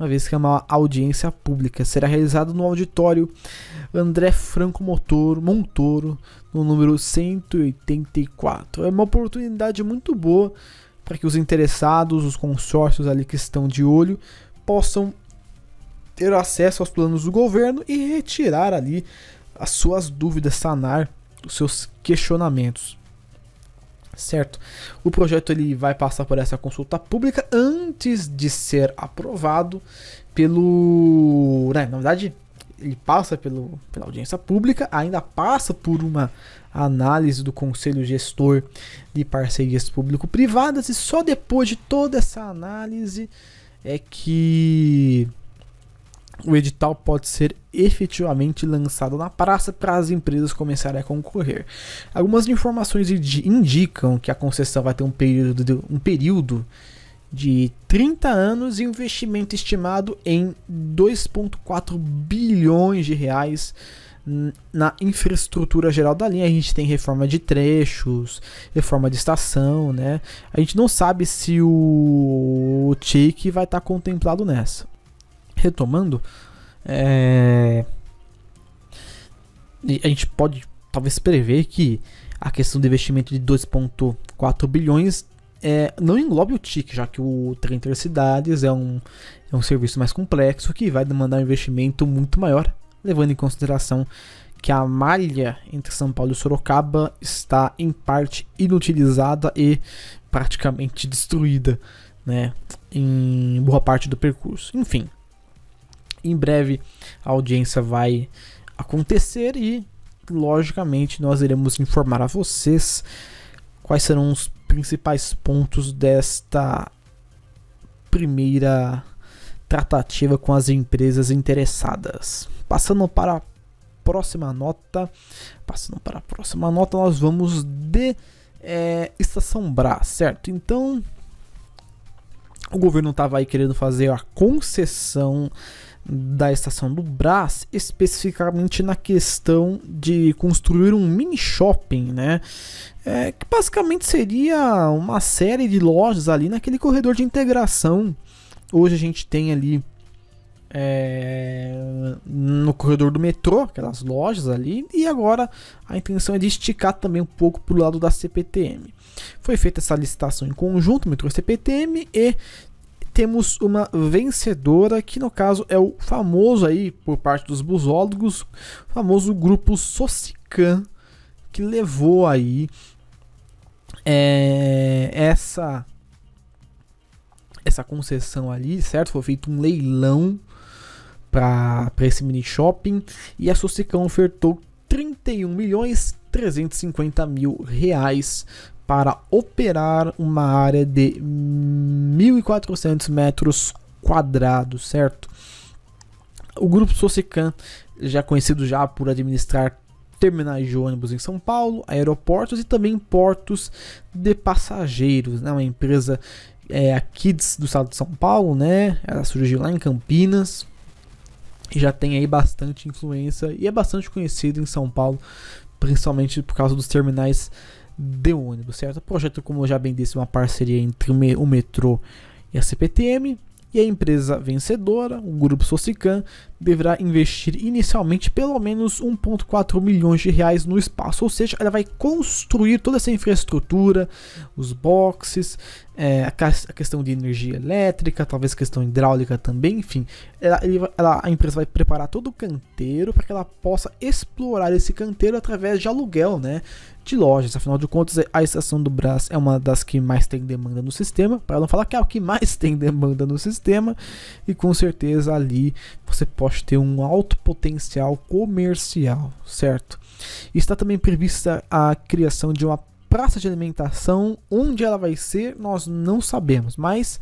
uma 0.00 0.08
vez 0.08 0.26
que 0.26 0.34
é 0.34 0.38
uma 0.38 0.64
audiência 0.66 1.30
pública. 1.30 1.84
Será 1.84 2.08
realizado 2.08 2.54
no 2.54 2.64
auditório 2.64 3.30
André 3.92 4.32
Franco 4.32 4.82
Motor, 4.82 5.42
Montoro, 5.42 6.18
no 6.54 6.64
número 6.64 6.98
184. 6.98 8.86
É 8.86 8.88
uma 8.88 9.02
oportunidade 9.02 9.82
muito 9.82 10.14
boa 10.14 10.54
para 11.04 11.18
que 11.18 11.26
os 11.26 11.36
interessados, 11.36 12.24
os 12.24 12.34
consórcios 12.34 13.06
ali 13.06 13.26
que 13.26 13.36
estão 13.36 13.68
de 13.68 13.84
olho, 13.84 14.18
possam 14.64 15.12
ter 16.16 16.32
acesso 16.32 16.82
aos 16.82 16.88
planos 16.88 17.24
do 17.24 17.30
governo 17.30 17.84
e 17.86 18.14
retirar 18.14 18.72
ali 18.72 19.04
as 19.54 19.68
suas 19.68 20.08
dúvidas, 20.08 20.54
sanar 20.54 21.10
os 21.46 21.54
seus 21.54 21.90
questionamentos 22.02 22.99
certo? 24.20 24.58
O 25.02 25.10
projeto 25.10 25.50
ele 25.50 25.74
vai 25.74 25.94
passar 25.94 26.24
por 26.24 26.38
essa 26.38 26.56
consulta 26.58 26.98
pública 26.98 27.46
antes 27.52 28.28
de 28.28 28.48
ser 28.48 28.92
aprovado 28.96 29.82
pelo, 30.34 31.72
né, 31.74 31.86
na 31.86 31.98
verdade, 31.98 32.32
ele 32.78 32.96
passa 33.04 33.36
pelo, 33.36 33.78
pela 33.92 34.06
audiência 34.06 34.38
pública, 34.38 34.88
ainda 34.90 35.20
passa 35.20 35.74
por 35.74 36.02
uma 36.02 36.32
análise 36.72 37.42
do 37.42 37.52
conselho 37.52 38.04
gestor 38.04 38.62
de 39.12 39.24
parcerias 39.24 39.90
público-privadas 39.90 40.88
e 40.88 40.94
só 40.94 41.22
depois 41.22 41.68
de 41.68 41.76
toda 41.76 42.18
essa 42.18 42.42
análise 42.42 43.28
é 43.84 43.98
que 43.98 45.28
o 46.46 46.56
edital 46.56 46.94
pode 46.94 47.28
ser 47.28 47.54
efetivamente 47.72 48.66
lançado 48.66 49.16
na 49.16 49.30
praça 49.30 49.72
para 49.72 49.96
as 49.96 50.10
empresas 50.10 50.52
começarem 50.52 51.00
a 51.00 51.04
concorrer. 51.04 51.64
Algumas 52.12 52.48
informações 52.48 53.10
indicam 53.10 54.18
que 54.18 54.30
a 54.30 54.34
concessão 54.34 54.82
vai 54.82 54.94
ter 54.94 55.04
um 55.04 55.10
período 55.10 55.64
de, 55.64 55.72
um 55.72 55.98
período 55.98 56.66
de 57.32 57.70
30 57.86 58.28
anos 58.28 58.80
e 58.80 58.84
investimento 58.84 59.54
estimado 59.54 60.18
em 60.24 60.54
2,4 60.70 61.96
bilhões 61.96 63.06
de 63.06 63.14
reais 63.14 63.72
na 64.72 64.94
infraestrutura 65.00 65.90
geral 65.90 66.14
da 66.14 66.28
linha. 66.28 66.44
A 66.44 66.48
gente 66.48 66.74
tem 66.74 66.86
reforma 66.86 67.26
de 67.26 67.38
trechos, 67.38 68.42
reforma 68.74 69.08
de 69.08 69.16
estação, 69.16 69.92
né? 69.92 70.20
A 70.52 70.60
gente 70.60 70.76
não 70.76 70.88
sabe 70.88 71.24
se 71.24 71.60
o 71.60 72.94
TIC 72.98 73.50
vai 73.50 73.64
estar 73.64 73.80
contemplado 73.80 74.44
nessa 74.44 74.89
retomando, 75.60 76.20
é, 76.84 77.84
a 80.02 80.08
gente 80.08 80.26
pode 80.26 80.64
talvez 80.92 81.18
prever 81.18 81.64
que 81.64 82.00
a 82.40 82.50
questão 82.50 82.80
do 82.80 82.86
investimento 82.86 83.32
de 83.32 83.40
2,4 83.40 84.66
bilhões 84.66 85.24
é, 85.62 85.92
não 86.00 86.18
englobe 86.18 86.54
o 86.54 86.58
TIC, 86.58 86.94
já 86.94 87.06
que 87.06 87.20
o 87.20 87.56
trem 87.60 87.76
intercidades 87.76 88.64
é 88.64 88.72
um, 88.72 89.00
é 89.52 89.56
um 89.56 89.62
serviço 89.62 89.98
mais 89.98 90.12
complexo 90.12 90.72
que 90.72 90.90
vai 90.90 91.04
demandar 91.04 91.36
um 91.36 91.42
investimento 91.42 92.06
muito 92.06 92.40
maior, 92.40 92.72
levando 93.04 93.30
em 93.30 93.34
consideração 93.34 94.06
que 94.62 94.72
a 94.72 94.84
malha 94.86 95.58
entre 95.72 95.92
São 95.92 96.12
Paulo 96.12 96.32
e 96.32 96.34
Sorocaba 96.34 97.14
está 97.20 97.72
em 97.78 97.92
parte 97.92 98.46
inutilizada 98.58 99.52
e 99.56 99.80
praticamente 100.30 101.06
destruída, 101.06 101.80
né, 102.24 102.52
em 102.92 103.60
boa 103.62 103.80
parte 103.80 104.08
do 104.08 104.16
percurso. 104.16 104.76
Enfim, 104.76 105.08
em 106.22 106.36
breve 106.36 106.80
a 107.24 107.30
audiência 107.30 107.80
vai 107.80 108.28
acontecer 108.76 109.56
e 109.56 109.86
logicamente 110.30 111.20
nós 111.20 111.42
iremos 111.42 111.78
informar 111.80 112.22
a 112.22 112.26
vocês 112.26 113.04
quais 113.82 114.02
serão 114.02 114.30
os 114.30 114.48
principais 114.68 115.34
pontos 115.34 115.92
desta 115.92 116.90
primeira 118.10 119.02
tratativa 119.68 120.36
com 120.36 120.52
as 120.52 120.68
empresas 120.68 121.30
interessadas. 121.30 122.48
Passando 122.68 123.06
para 123.08 123.36
a 123.36 123.42
próxima 124.04 124.52
nota, 124.52 125.10
passando 125.66 126.00
para 126.00 126.18
a 126.18 126.22
próxima 126.22 126.70
nota, 126.70 126.96
nós 126.96 127.18
vamos 127.18 127.64
de 127.64 128.16
é, 128.60 129.12
Estação 129.18 129.72
Brás, 129.72 130.08
certo? 130.08 130.50
Então, 130.50 131.02
o 132.70 132.78
governo 132.78 133.10
estava 133.10 133.38
aí 133.38 133.46
querendo 133.46 133.74
fazer 133.74 134.10
a 134.10 134.20
concessão 134.34 135.50
da 136.04 136.50
estação 136.50 136.92
do 136.92 137.02
Brás, 137.02 137.66
especificamente 137.72 138.82
na 138.82 138.96
questão 138.96 139.80
de 139.84 140.32
construir 140.34 140.92
um 140.94 141.06
mini 141.06 141.36
shopping, 141.36 142.12
né? 142.12 142.40
É, 143.04 143.32
que 143.32 143.46
basicamente 143.50 144.06
seria 144.06 144.90
uma 144.90 145.20
série 145.20 145.68
de 145.68 145.78
lojas 145.78 146.28
ali 146.28 146.48
naquele 146.48 146.78
corredor 146.78 147.14
de 147.14 147.22
integração. 147.22 148.14
Hoje 148.72 148.94
a 148.94 148.98
gente 148.98 149.26
tem 149.26 149.52
ali 149.52 149.82
é, 150.72 151.74
no 152.24 152.72
corredor 152.72 153.10
do 153.10 153.18
metrô, 153.18 153.62
aquelas 153.62 154.02
lojas 154.02 154.48
ali, 154.48 154.86
e 154.94 155.06
agora 155.06 155.50
a 155.88 155.96
intenção 155.96 156.34
é 156.34 156.38
de 156.38 156.46
esticar 156.46 156.92
também 156.94 157.20
um 157.20 157.26
pouco 157.26 157.60
para 157.60 157.74
o 157.74 157.78
lado 157.78 157.98
da 157.98 158.10
CPTM. 158.10 158.94
Foi 159.40 159.56
feita 159.56 159.80
essa 159.80 159.96
licitação 159.96 160.46
em 160.46 160.52
conjunto, 160.52 161.08
metrô 161.08 161.28
CPTM, 161.28 162.08
e 162.14 162.34
temos 163.12 163.58
uma 163.60 163.88
vencedora 163.92 165.02
que 165.02 165.18
no 165.18 165.30
caso 165.30 165.64
é 165.68 165.78
o 165.78 165.94
famoso 165.98 166.66
aí 166.66 166.90
por 166.90 167.16
parte 167.16 167.46
dos 167.46 167.60
busólogos, 167.60 168.46
famoso 168.88 169.34
grupo 169.34 169.76
Socican 169.76 170.82
que 171.52 171.62
levou 171.62 172.26
aí 172.26 172.68
é, 174.04 175.10
essa 175.12 175.84
essa 177.64 177.84
concessão 177.84 178.50
ali, 178.50 178.80
certo? 178.80 179.12
Foi 179.12 179.22
feito 179.22 179.50
um 179.50 179.60
leilão 179.60 180.38
para 181.30 181.92
esse 182.00 182.24
mini 182.24 182.42
shopping 182.42 183.02
e 183.38 183.50
a 183.50 183.54
Socicão 183.54 184.04
ofertou 184.04 184.60
31 184.88 185.48
milhões 185.48 186.18
350 186.32 187.26
mil 187.26 187.62
reais 187.62 188.46
para 188.90 189.18
operar 189.30 190.12
uma 190.18 190.42
área 190.42 190.84
de 190.84 191.12
1.400 191.22 193.08
metros 193.08 193.72
quadrados, 194.02 194.88
certo? 194.88 195.28
O 196.56 196.68
grupo 196.68 196.92
Socican, 196.92 197.54
já 198.00 198.20
conhecido 198.20 198.66
já 198.66 198.84
por 198.88 199.08
administrar 199.08 199.78
terminais 200.18 200.66
de 200.66 200.76
ônibus 200.76 201.12
em 201.12 201.20
São 201.20 201.38
Paulo, 201.38 201.84
aeroportos 201.86 202.58
e 202.58 202.64
também 202.64 202.98
portos 202.98 203.70
de 204.12 204.34
passageiros, 204.34 205.40
né? 205.40 205.52
Uma 205.52 205.62
empresa 205.62 206.18
é, 206.68 206.92
a 206.92 207.00
Kids 207.00 207.58
do 207.60 207.66
estado 207.66 207.90
de 207.90 207.94
São 207.94 208.08
Paulo, 208.08 208.56
né? 208.56 208.98
Ela 209.06 209.22
surgiu 209.22 209.60
lá 209.60 209.70
em 209.70 209.78
Campinas 209.78 210.66
e 211.72 211.78
já 211.78 211.92
tem 211.92 212.18
aí 212.18 212.26
bastante 212.26 212.88
influência 212.88 213.54
e 213.56 213.68
é 213.68 213.70
bastante 213.70 214.10
conhecido 214.10 214.60
em 214.60 214.66
São 214.66 214.90
Paulo, 214.90 215.20
principalmente 215.78 216.42
por 216.42 216.56
causa 216.56 216.74
dos 216.74 216.88
terminais 216.88 217.52
de 218.00 218.32
ônibus, 218.32 218.76
certo? 218.76 219.00
Projeto, 219.00 219.42
como 219.42 219.62
eu 219.62 219.66
já 219.66 219.78
bem 219.78 219.92
disse, 219.92 220.16
uma 220.16 220.26
parceria 220.26 220.80
entre 220.80 221.10
o 221.10 221.46
metrô 221.46 222.00
e 222.52 222.58
a 222.58 222.62
CPTM. 222.62 223.38
E 223.72 223.78
a 223.78 223.84
empresa 223.84 224.36
vencedora, 224.36 225.20
o 225.20 225.30
Grupo 225.30 225.62
Socican, 225.62 226.24
deverá 226.60 226.98
investir 227.00 227.56
inicialmente 227.56 228.30
pelo 228.30 228.58
menos 228.58 229.00
1,4 229.00 229.80
milhões 229.80 230.20
de 230.20 230.30
reais 230.30 230.66
no 230.66 230.78
espaço, 230.78 231.24
ou 231.24 231.30
seja, 231.30 231.56
ela 231.58 231.70
vai 231.70 231.84
construir 231.84 232.78
toda 232.78 232.98
essa 232.98 233.10
infraestrutura, 233.10 234.06
os 234.54 234.72
boxes, 234.74 235.58
é, 235.96 236.24
a, 236.24 236.72
questão 236.72 237.02
de 237.02 237.12
energia 237.12 237.56
elétrica, 237.56 238.26
talvez 238.26 238.54
questão 238.54 238.82
hidráulica 238.82 239.38
também, 239.38 239.78
enfim, 239.78 240.06
ela, 240.40 240.60
ela, 240.98 241.20
a 241.22 241.30
empresa 241.30 241.56
vai 241.56 241.66
preparar 241.66 242.08
todo 242.08 242.28
o 242.28 242.32
canteiro 242.32 243.12
para 243.12 243.22
que 243.22 243.32
ela 243.32 243.44
possa 243.44 243.90
explorar 244.00 244.72
esse 244.72 244.92
canteiro 244.92 245.36
através 245.36 245.80
de 245.80 245.88
aluguel, 245.88 246.38
né? 246.38 246.60
de 247.04 247.16
lojas. 247.16 247.56
Afinal 247.56 247.78
de 247.78 247.88
contas, 247.88 248.24
a 248.32 248.42
estação 248.42 248.82
do 248.82 248.90
Brás 248.90 249.28
é 249.30 249.36
uma 249.36 249.58
das 249.58 249.82
que 249.82 250.00
mais 250.00 250.26
tem 250.26 250.40
demanda 250.40 250.82
no 250.82 250.92
sistema, 250.92 251.40
para 251.40 251.60
não 251.60 251.68
falar 251.68 251.84
que 251.84 251.96
é 251.96 252.00
o 252.00 252.04
que 252.04 252.20
mais 252.20 252.54
tem 252.56 252.76
demanda 252.76 253.26
no 253.26 253.38
sistema, 253.38 253.96
e 254.46 254.54
com 254.54 254.72
certeza 254.72 255.34
ali 255.34 255.74
você 256.06 256.24
pode 256.24 256.49
ter 256.62 256.76
um 256.76 257.02
alto 257.02 257.36
potencial 257.38 258.16
comercial, 258.16 259.32
certo? 259.46 259.98
Está 260.54 260.74
também 260.74 260.98
prevista 260.98 261.62
a 261.70 261.94
criação 261.94 262.52
de 262.52 262.66
uma 262.66 262.78
praça 263.08 263.40
de 263.40 263.48
alimentação, 263.48 264.38
onde 264.50 264.84
ela 264.84 264.96
vai 264.96 265.16
ser, 265.16 265.56
nós 265.58 265.86
não 265.86 266.20
sabemos, 266.20 266.76
mas 266.76 267.18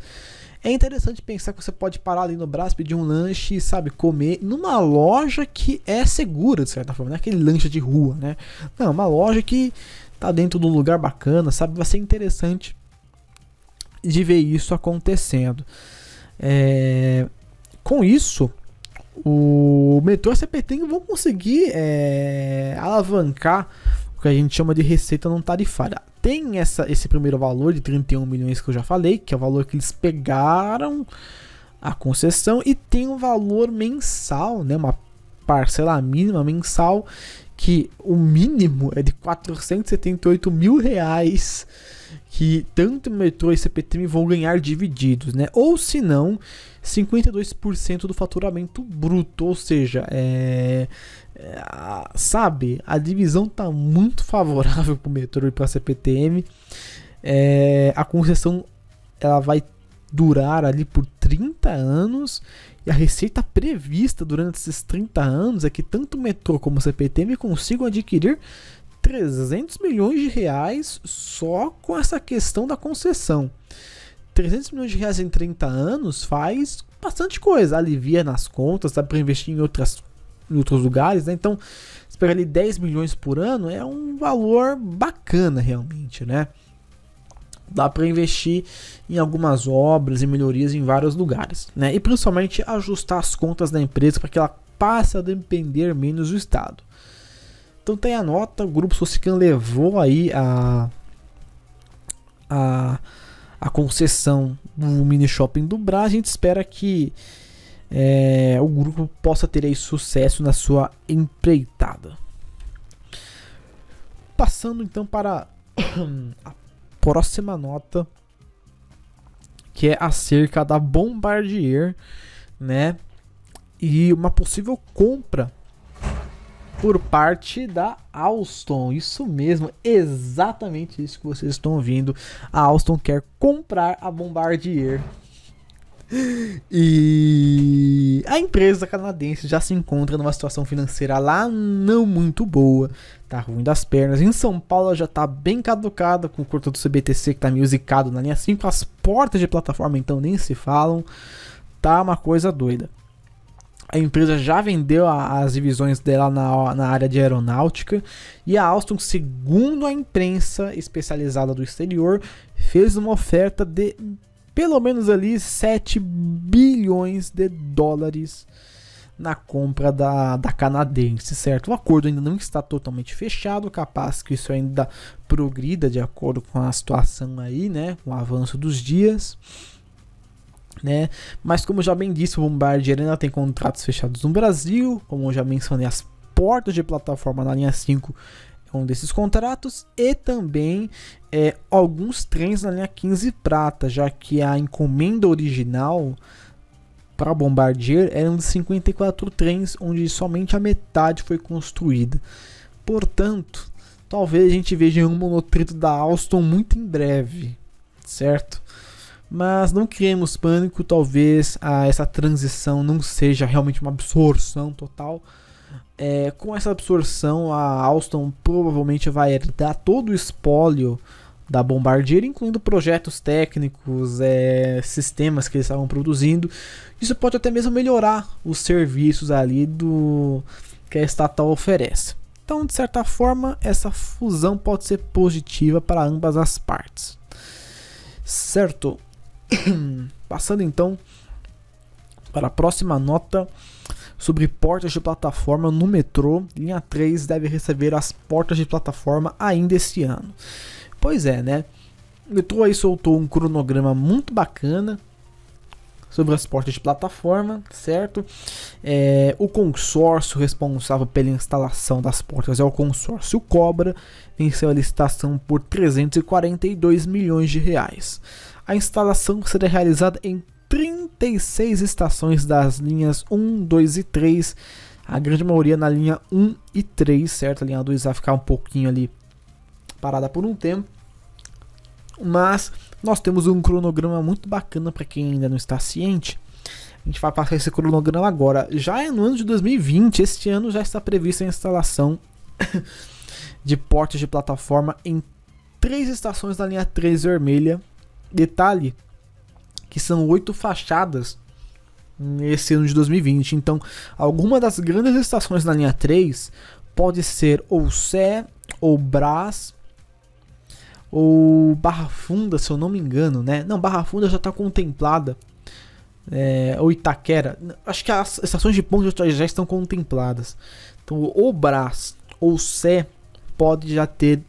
é 0.63 0.71
interessante 0.71 1.21
pensar 1.21 1.53
que 1.53 1.63
você 1.63 1.71
pode 1.71 1.99
parar 1.99 2.23
ali 2.23 2.35
no 2.35 2.45
braço, 2.45 2.75
pedir 2.75 2.93
um 2.93 3.01
lanche, 3.03 3.61
sabe, 3.61 3.89
comer 3.89 4.39
numa 4.41 4.77
loja 4.79 5.45
que 5.45 5.81
é 5.87 6.05
segura, 6.05 6.63
de 6.63 6.69
certa 6.69 6.93
forma, 6.93 7.09
não 7.09 7.15
é 7.15 7.19
aquele 7.19 7.41
lanche 7.41 7.69
de 7.69 7.79
rua, 7.79 8.15
né? 8.15 8.35
Não, 8.77 8.91
uma 8.91 9.07
loja 9.07 9.41
que 9.41 9.73
tá 10.19 10.31
dentro 10.31 10.59
de 10.59 10.67
um 10.67 10.69
lugar 10.69 10.97
bacana, 10.97 11.49
sabe? 11.49 11.77
Vai 11.77 11.85
ser 11.85 11.97
interessante 11.97 12.75
de 14.03 14.23
ver 14.23 14.39
isso 14.39 14.73
acontecendo. 14.73 15.65
É... 16.37 17.27
Com 17.81 18.03
isso, 18.03 18.51
o 19.23 20.01
metrô 20.03 20.35
CPT 20.35 20.77
vão 20.85 21.01
conseguir 21.01 21.71
é... 21.73 22.77
alavancar 22.79 23.67
o 24.17 24.21
que 24.21 24.27
a 24.27 24.33
gente 24.33 24.55
chama 24.55 24.75
de 24.75 24.81
receita 24.81 25.29
não 25.29 25.41
tarifária. 25.41 26.01
Tem 26.21 26.59
essa, 26.59 26.89
esse 26.91 27.07
primeiro 27.07 27.37
valor 27.37 27.73
de 27.73 27.79
31 27.79 28.25
milhões 28.25 28.59
que 28.59 28.69
eu 28.69 28.73
já 28.73 28.83
falei, 28.83 29.17
que 29.17 29.33
é 29.33 29.37
o 29.37 29.39
valor 29.39 29.65
que 29.65 29.75
eles 29.75 29.91
pegaram 29.91 31.07
a 31.81 31.93
concessão, 31.93 32.61
e 32.65 32.75
tem 32.75 33.07
um 33.07 33.17
valor 33.17 33.71
mensal, 33.71 34.63
né, 34.63 34.75
uma 34.75 34.99
parcela 35.47 36.01
mínima 36.01 36.43
mensal, 36.43 37.05
que 37.55 37.89
o 37.99 38.15
mínimo 38.15 38.91
é 38.95 39.01
de 39.01 39.13
478 39.13 40.51
mil 40.51 40.77
reais 40.77 41.65
que 42.29 42.65
tanto 42.75 43.09
metrô 43.09 43.51
e 43.51 43.57
CPTM 43.57 44.05
vão 44.05 44.25
ganhar 44.25 44.59
divididos, 44.59 45.33
né? 45.33 45.47
Ou 45.51 45.77
se 45.77 45.99
não, 45.99 46.39
52% 46.83 48.01
do 48.01 48.13
faturamento 48.13 48.83
bruto, 48.83 49.47
ou 49.47 49.55
seja, 49.55 50.05
é, 50.11 50.87
é, 51.35 51.63
sabe, 52.13 52.79
a 52.85 52.99
divisão 52.99 53.47
tá 53.47 53.71
muito 53.71 54.23
favorável 54.23 54.95
para 54.95 55.09
o 55.09 55.11
metrô 55.11 55.47
e 55.47 55.51
para 55.51 55.65
a 55.65 55.67
CPTM. 55.67 56.45
É, 57.23 57.91
a 57.95 58.05
concessão 58.05 58.63
ela 59.19 59.39
vai 59.39 59.63
durar 60.13 60.63
ali 60.63 60.85
por 60.85 61.05
30 61.19 61.69
anos 61.69 62.41
e 62.85 62.91
a 62.91 62.93
receita 62.93 63.43
prevista 63.43 64.23
durante 64.23 64.55
esses 64.55 64.81
30 64.81 65.21
anos 65.21 65.65
é 65.65 65.69
que 65.69 65.83
tanto 65.83 66.15
o 66.15 66.21
metrô 66.21 66.59
como 66.59 66.77
o 66.77 66.81
CPTM 66.81 67.35
consigam 67.37 67.85
adquirir 67.85 68.39
300 69.01 69.77
milhões 69.79 70.19
de 70.19 70.27
reais 70.27 70.99
só 71.03 71.69
com 71.81 71.97
essa 71.97 72.19
questão 72.19 72.67
da 72.67 72.77
concessão. 72.77 73.49
300 74.33 74.71
milhões 74.71 74.91
de 74.91 74.97
reais 74.97 75.19
em 75.19 75.27
30 75.27 75.65
anos 75.65 76.23
faz 76.23 76.83
bastante 77.01 77.39
coisa, 77.39 77.77
alivia 77.77 78.23
nas 78.23 78.47
contas, 78.47 78.91
dá 78.91 79.03
para 79.03 79.19
investir 79.19 79.53
em 79.53 79.59
outras 79.59 80.01
em 80.49 80.57
outros 80.57 80.81
lugares, 80.81 81.25
né? 81.25 81.33
Então, 81.33 81.59
esperar 82.09 82.31
ali 82.31 82.43
10 82.43 82.79
milhões 82.79 83.13
por 83.13 83.37
ano 83.37 83.69
é 83.69 83.85
um 83.85 84.17
valor 84.17 84.75
bacana 84.75 85.61
realmente, 85.61 86.25
né? 86.25 86.47
Dá 87.69 87.87
para 87.87 88.07
investir 88.07 88.65
em 89.07 89.19
algumas 89.19 89.67
obras 89.67 90.23
e 90.23 90.27
melhorias 90.27 90.73
em 90.73 90.83
vários 90.83 91.15
lugares, 91.15 91.67
né? 91.75 91.93
E 91.93 91.99
principalmente 91.99 92.63
ajustar 92.65 93.19
as 93.19 93.35
contas 93.35 93.69
da 93.69 93.79
empresa 93.79 94.19
para 94.19 94.29
que 94.29 94.39
ela 94.39 94.55
passe 94.79 95.17
a 95.17 95.21
depender 95.21 95.93
menos 95.93 96.31
do 96.31 96.37
Estado. 96.37 96.83
Então 97.89 97.97
tem 97.97 98.13
a 98.13 98.21
nota, 98.21 98.63
o 98.63 98.67
Grupo 98.67 98.93
Socican 98.93 99.33
levou 99.33 99.99
aí 99.99 100.31
a, 100.31 100.91
a, 102.47 102.99
a 103.59 103.69
concessão 103.71 104.55
do 104.77 104.85
mini 104.85 105.27
shopping 105.27 105.65
do 105.65 105.75
Brás. 105.75 106.05
A 106.05 106.09
gente 106.09 106.25
espera 106.25 106.63
que 106.63 107.11
é, 107.89 108.59
o 108.61 108.67
grupo 108.67 109.09
possa 109.23 109.47
ter 109.47 109.65
aí 109.65 109.73
sucesso 109.73 110.43
na 110.43 110.53
sua 110.53 110.91
empreitada. 111.07 112.15
Passando 114.37 114.83
então 114.83 115.03
para 115.03 115.47
a 116.45 116.53
próxima 117.01 117.57
nota, 117.57 118.05
que 119.73 119.89
é 119.89 119.97
acerca 119.99 120.63
da 120.63 120.77
Bombardier, 120.77 121.95
né? 122.59 122.97
E 123.81 124.13
uma 124.13 124.29
possível 124.29 124.79
compra 124.93 125.51
por 126.81 126.97
parte 126.97 127.67
da 127.67 127.97
Alstom. 128.11 128.91
Isso 128.91 129.25
mesmo, 129.25 129.69
exatamente 129.83 131.03
isso 131.03 131.19
que 131.19 131.27
vocês 131.27 131.51
estão 131.51 131.73
ouvindo. 131.73 132.15
A 132.51 132.61
Alstom 132.61 132.97
quer 132.97 133.23
comprar 133.37 133.97
a 134.01 134.09
Bombardier. 134.09 135.01
E 136.71 138.23
a 138.25 138.39
empresa 138.39 138.87
canadense 138.87 139.47
já 139.47 139.61
se 139.61 139.75
encontra 139.75 140.17
numa 140.17 140.33
situação 140.33 140.65
financeira 140.65 141.19
lá 141.19 141.47
não 141.47 142.03
muito 142.03 142.47
boa, 142.47 142.89
tá 143.27 143.39
ruim 143.39 143.61
das 143.61 143.83
pernas. 143.83 144.19
Em 144.19 144.31
São 144.31 144.59
Paulo 144.59 144.95
já 144.95 145.05
tá 145.05 145.27
bem 145.27 145.61
caducada 145.61 146.27
com 146.27 146.41
o 146.41 146.45
curto 146.45 146.71
do 146.71 146.79
CBTC 146.79 147.35
que 147.35 147.39
tá 147.39 147.51
meio 147.51 147.67
zicado 147.67 148.11
na 148.11 148.21
linha 148.21 148.35
5, 148.35 148.65
as 148.65 148.83
portas 148.83 149.39
de 149.39 149.47
plataforma 149.47 149.99
então 149.99 150.19
nem 150.19 150.37
se 150.37 150.55
falam. 150.55 151.03
Tá 151.79 152.01
uma 152.01 152.17
coisa 152.17 152.51
doida. 152.51 152.89
A 153.91 153.97
empresa 153.97 154.37
já 154.37 154.61
vendeu 154.61 155.07
a, 155.07 155.39
as 155.39 155.53
divisões 155.53 155.99
dela 155.99 156.29
na, 156.29 156.75
na 156.75 156.87
área 156.87 157.09
de 157.09 157.19
aeronáutica 157.19 158.03
e 158.45 158.55
a 158.55 158.63
Alstom, 158.63 158.99
segundo 158.99 159.83
a 159.85 159.91
imprensa 159.91 160.75
especializada 160.75 161.55
do 161.55 161.63
exterior, 161.63 162.21
fez 162.53 162.95
uma 162.95 163.11
oferta 163.11 163.65
de 163.65 163.95
pelo 164.53 164.79
menos 164.79 165.09
ali 165.09 165.39
7 165.39 165.99
bilhões 165.99 167.31
de 167.31 167.49
dólares 167.49 168.45
na 169.17 169.33
compra 169.33 169.91
da, 169.91 170.37
da 170.37 170.51
canadense, 170.51 171.33
certo? 171.33 171.71
O 171.71 171.73
acordo 171.73 172.07
ainda 172.07 172.21
não 172.21 172.35
está 172.35 172.61
totalmente 172.61 173.15
fechado, 173.15 173.71
capaz 173.71 174.21
que 174.21 174.35
isso 174.35 174.53
ainda 174.53 174.87
progrida 175.27 175.89
de 175.89 175.99
acordo 175.99 176.41
com 176.41 176.61
a 176.61 176.71
situação 176.71 177.39
aí, 177.39 177.67
né? 177.69 177.97
Com 178.03 178.11
o 178.11 178.13
avanço 178.13 178.57
dos 178.57 178.77
dias 178.77 179.37
né? 180.83 181.09
Mas 181.43 181.65
como 181.65 181.81
já 181.81 181.93
bem 181.93 182.11
disse, 182.11 182.39
o 182.39 182.43
Bombardier 182.43 182.99
ainda 182.99 183.17
tem 183.17 183.29
contratos 183.29 183.83
fechados 183.83 184.23
no 184.23 184.29
Brasil, 184.29 185.01
como 185.07 185.31
já 185.31 185.43
mencionei, 185.43 185.85
as 185.85 186.05
portas 186.33 186.73
de 186.73 186.83
plataforma 186.83 187.43
na 187.43 187.53
linha 187.53 187.71
5 187.71 188.15
é 188.73 188.77
um 188.77 188.85
desses 188.85 189.11
contratos 189.11 189.85
e 189.97 190.13
também 190.13 190.89
é, 191.31 191.55
alguns 191.71 192.23
trens 192.23 192.63
na 192.63 192.71
linha 192.71 192.87
15 192.87 193.31
prata, 193.31 193.89
já 193.89 194.09
que 194.09 194.41
a 194.41 194.57
encomenda 194.57 195.27
original 195.27 196.15
para 197.17 197.33
Bombardier 197.33 198.09
eram 198.13 198.37
de 198.37 198.43
54 198.43 199.29
trens, 199.31 199.75
onde 199.81 200.07
somente 200.07 200.55
a 200.55 200.59
metade 200.59 201.23
foi 201.23 201.37
construída. 201.37 202.21
Portanto, 202.85 203.69
talvez 204.07 204.45
a 204.45 204.53
gente 204.53 204.75
veja 204.75 205.05
um 205.05 205.15
monotrito 205.15 205.73
da 205.73 205.89
Alstom 205.89 206.41
muito 206.41 206.77
em 206.77 206.85
breve, 206.85 207.57
certo? 208.05 208.61
Mas 209.29 209.71
não 209.71 209.85
criemos 209.85 210.35
pânico, 210.35 210.83
talvez 210.83 211.57
a, 211.61 211.87
essa 211.87 212.05
transição 212.05 212.83
não 212.83 213.01
seja 213.01 213.45
realmente 213.45 213.81
uma 213.81 213.91
absorção 213.91 214.71
total. 214.71 215.21
É, 215.97 216.31
com 216.31 216.55
essa 216.55 216.71
absorção, 216.71 217.53
a 217.53 217.83
Alstom 217.83 218.31
provavelmente 218.43 219.09
vai 219.09 219.33
herdar 219.33 219.75
todo 219.75 220.09
o 220.09 220.15
espólio 220.15 220.99
da 221.49 221.61
Bombardier, 221.61 222.23
incluindo 222.23 222.59
projetos 222.59 223.19
técnicos, 223.19 224.21
é, 224.21 224.81
sistemas 224.83 225.47
que 225.47 225.57
eles 225.57 225.65
estavam 225.65 225.87
produzindo. 225.87 226.49
Isso 227.01 227.15
pode 227.15 227.37
até 227.37 227.51
mesmo 227.51 227.71
melhorar 227.71 228.29
os 228.45 228.59
serviços 228.59 229.29
ali 229.31 229.65
do 229.65 230.43
que 230.89 230.99
a 230.99 231.03
estatal 231.03 231.49
oferece. 231.49 232.15
Então, 232.45 232.65
de 232.65 232.73
certa 232.73 233.03
forma, 233.03 233.57
essa 233.61 233.91
fusão 233.91 234.57
pode 234.57 234.85
ser 234.85 234.97
positiva 234.97 235.81
para 235.81 236.03
ambas 236.03 236.37
as 236.37 236.57
partes. 236.57 237.17
Certo? 238.23 238.97
Passando 240.27 240.63
então 240.63 240.97
para 242.31 242.47
a 242.47 242.51
próxima 242.51 242.99
nota 242.99 243.47
sobre 244.17 244.47
portas 244.47 244.91
de 244.91 244.99
plataforma 244.99 245.71
no 245.71 245.87
metrô, 245.87 246.43
linha 246.55 246.81
3 246.81 247.25
deve 247.25 247.47
receber 247.47 247.95
as 247.95 248.11
portas 248.11 248.57
de 248.57 248.65
plataforma 248.65 249.33
ainda 249.39 249.73
este 249.73 250.03
ano. 250.03 250.33
Pois 250.99 251.25
é, 251.25 251.41
né? 251.41 251.65
O 252.29 252.35
metrô 252.35 252.63
aí 252.63 252.73
soltou 252.73 253.17
um 253.17 253.27
cronograma 253.27 253.95
muito 253.95 254.33
bacana 254.33 254.99
sobre 256.09 256.33
as 256.33 256.45
portas 256.45 256.73
de 256.73 256.79
plataforma, 256.79 257.63
certo? 257.71 258.25
É, 258.83 259.35
o 259.37 259.47
consórcio 259.47 260.39
responsável 260.39 261.05
pela 261.05 261.29
instalação 261.29 262.01
das 262.01 262.21
portas 262.21 262.59
é 262.59 262.63
o 262.63 262.71
consórcio 262.71 263.39
Cobra, 263.39 263.95
venceu 264.37 264.69
a 264.69 264.73
licitação 264.73 265.37
por 265.37 265.61
342 265.61 267.05
milhões 267.05 267.49
de 267.49 267.59
reais. 267.59 268.19
A 268.69 268.75
instalação 268.75 269.41
será 269.41 269.67
realizada 269.67 270.19
em 270.21 270.43
36 270.69 271.81
estações 271.81 272.45
das 272.45 272.77
linhas 272.77 273.25
1, 273.31 273.65
2 273.65 273.97
e 273.97 274.03
3. 274.03 274.55
A 275.07 275.17
grande 275.17 275.43
maioria 275.43 275.75
na 275.75 275.89
linha 275.89 276.21
1 276.31 276.53
e 276.71 276.83
3, 276.83 277.31
certo? 277.31 277.63
A 277.63 277.65
linha 277.65 277.83
2 277.83 278.03
vai 278.03 278.13
ficar 278.13 278.33
um 278.33 278.37
pouquinho 278.37 278.87
ali 278.87 279.09
parada 279.99 280.29
por 280.29 280.45
um 280.45 280.53
tempo. 280.53 280.87
Mas 282.21 282.71
nós 283.01 283.19
temos 283.19 283.47
um 283.47 283.59
cronograma 283.59 284.21
muito 284.21 284.47
bacana 284.47 284.91
para 284.91 285.03
quem 285.03 285.31
ainda 285.31 285.49
não 285.49 285.57
está 285.57 285.79
ciente. 285.79 286.39
A 287.03 287.09
gente 287.09 287.19
vai 287.19 287.31
passar 287.31 287.55
esse 287.55 287.71
cronograma 287.71 288.27
agora. 288.27 288.67
Já 288.69 289.01
é 289.01 289.09
no 289.09 289.23
ano 289.23 289.35
de 289.35 289.45
2020, 289.45 290.21
este 290.21 290.47
ano 290.47 290.69
já 290.69 290.81
está 290.81 291.01
prevista 291.01 291.43
a 291.43 291.47
instalação 291.47 292.19
de 293.65 293.75
portas 293.75 294.19
de 294.19 294.27
plataforma 294.27 294.95
em 295.03 295.23
três 295.81 296.07
estações 296.07 296.57
da 296.57 296.67
linha 296.67 296.85
3 296.85 297.23
vermelha 297.23 297.81
Detalhe 298.31 298.93
que 299.89 299.99
são 299.99 300.27
oito 300.27 300.53
fachadas 300.53 301.37
nesse 302.17 302.73
ano 302.73 302.85
de 302.85 302.93
2020. 302.93 303.55
Então, 303.55 303.79
alguma 304.17 304.59
das 304.59 304.79
grandes 304.79 305.15
estações 305.15 305.63
da 305.63 305.73
linha 305.73 305.93
3 305.93 306.51
pode 306.95 307.23
ser 307.23 307.63
ou 307.69 307.89
Sé, 307.89 308.45
ou 308.79 308.97
Brás, 308.97 309.73
ou 311.11 311.75
Barra 311.75 312.07
Funda, 312.07 312.59
se 312.59 312.69
eu 312.69 312.77
não 312.77 312.89
me 312.89 312.99
engano, 312.99 313.41
né? 313.41 313.63
Não, 313.63 313.79
Barra 313.79 314.03
Funda 314.03 314.29
já 314.29 314.37
está 314.37 314.51
contemplada. 314.51 315.35
É, 316.31 316.77
ou 316.79 316.91
Itaquera. 316.91 317.57
Acho 317.83 318.05
que 318.05 318.11
as 318.11 318.39
estações 318.43 318.75
de 318.75 318.83
ponto 318.83 319.11
já 319.31 319.45
estão 319.45 319.65
contempladas. 319.65 320.55
Então, 321.03 321.31
ou 321.33 321.51
Brás 321.51 322.15
ou 322.39 322.57
Sé 322.59 323.07
pode 323.57 323.91
já 323.93 324.05
ter 324.05 324.41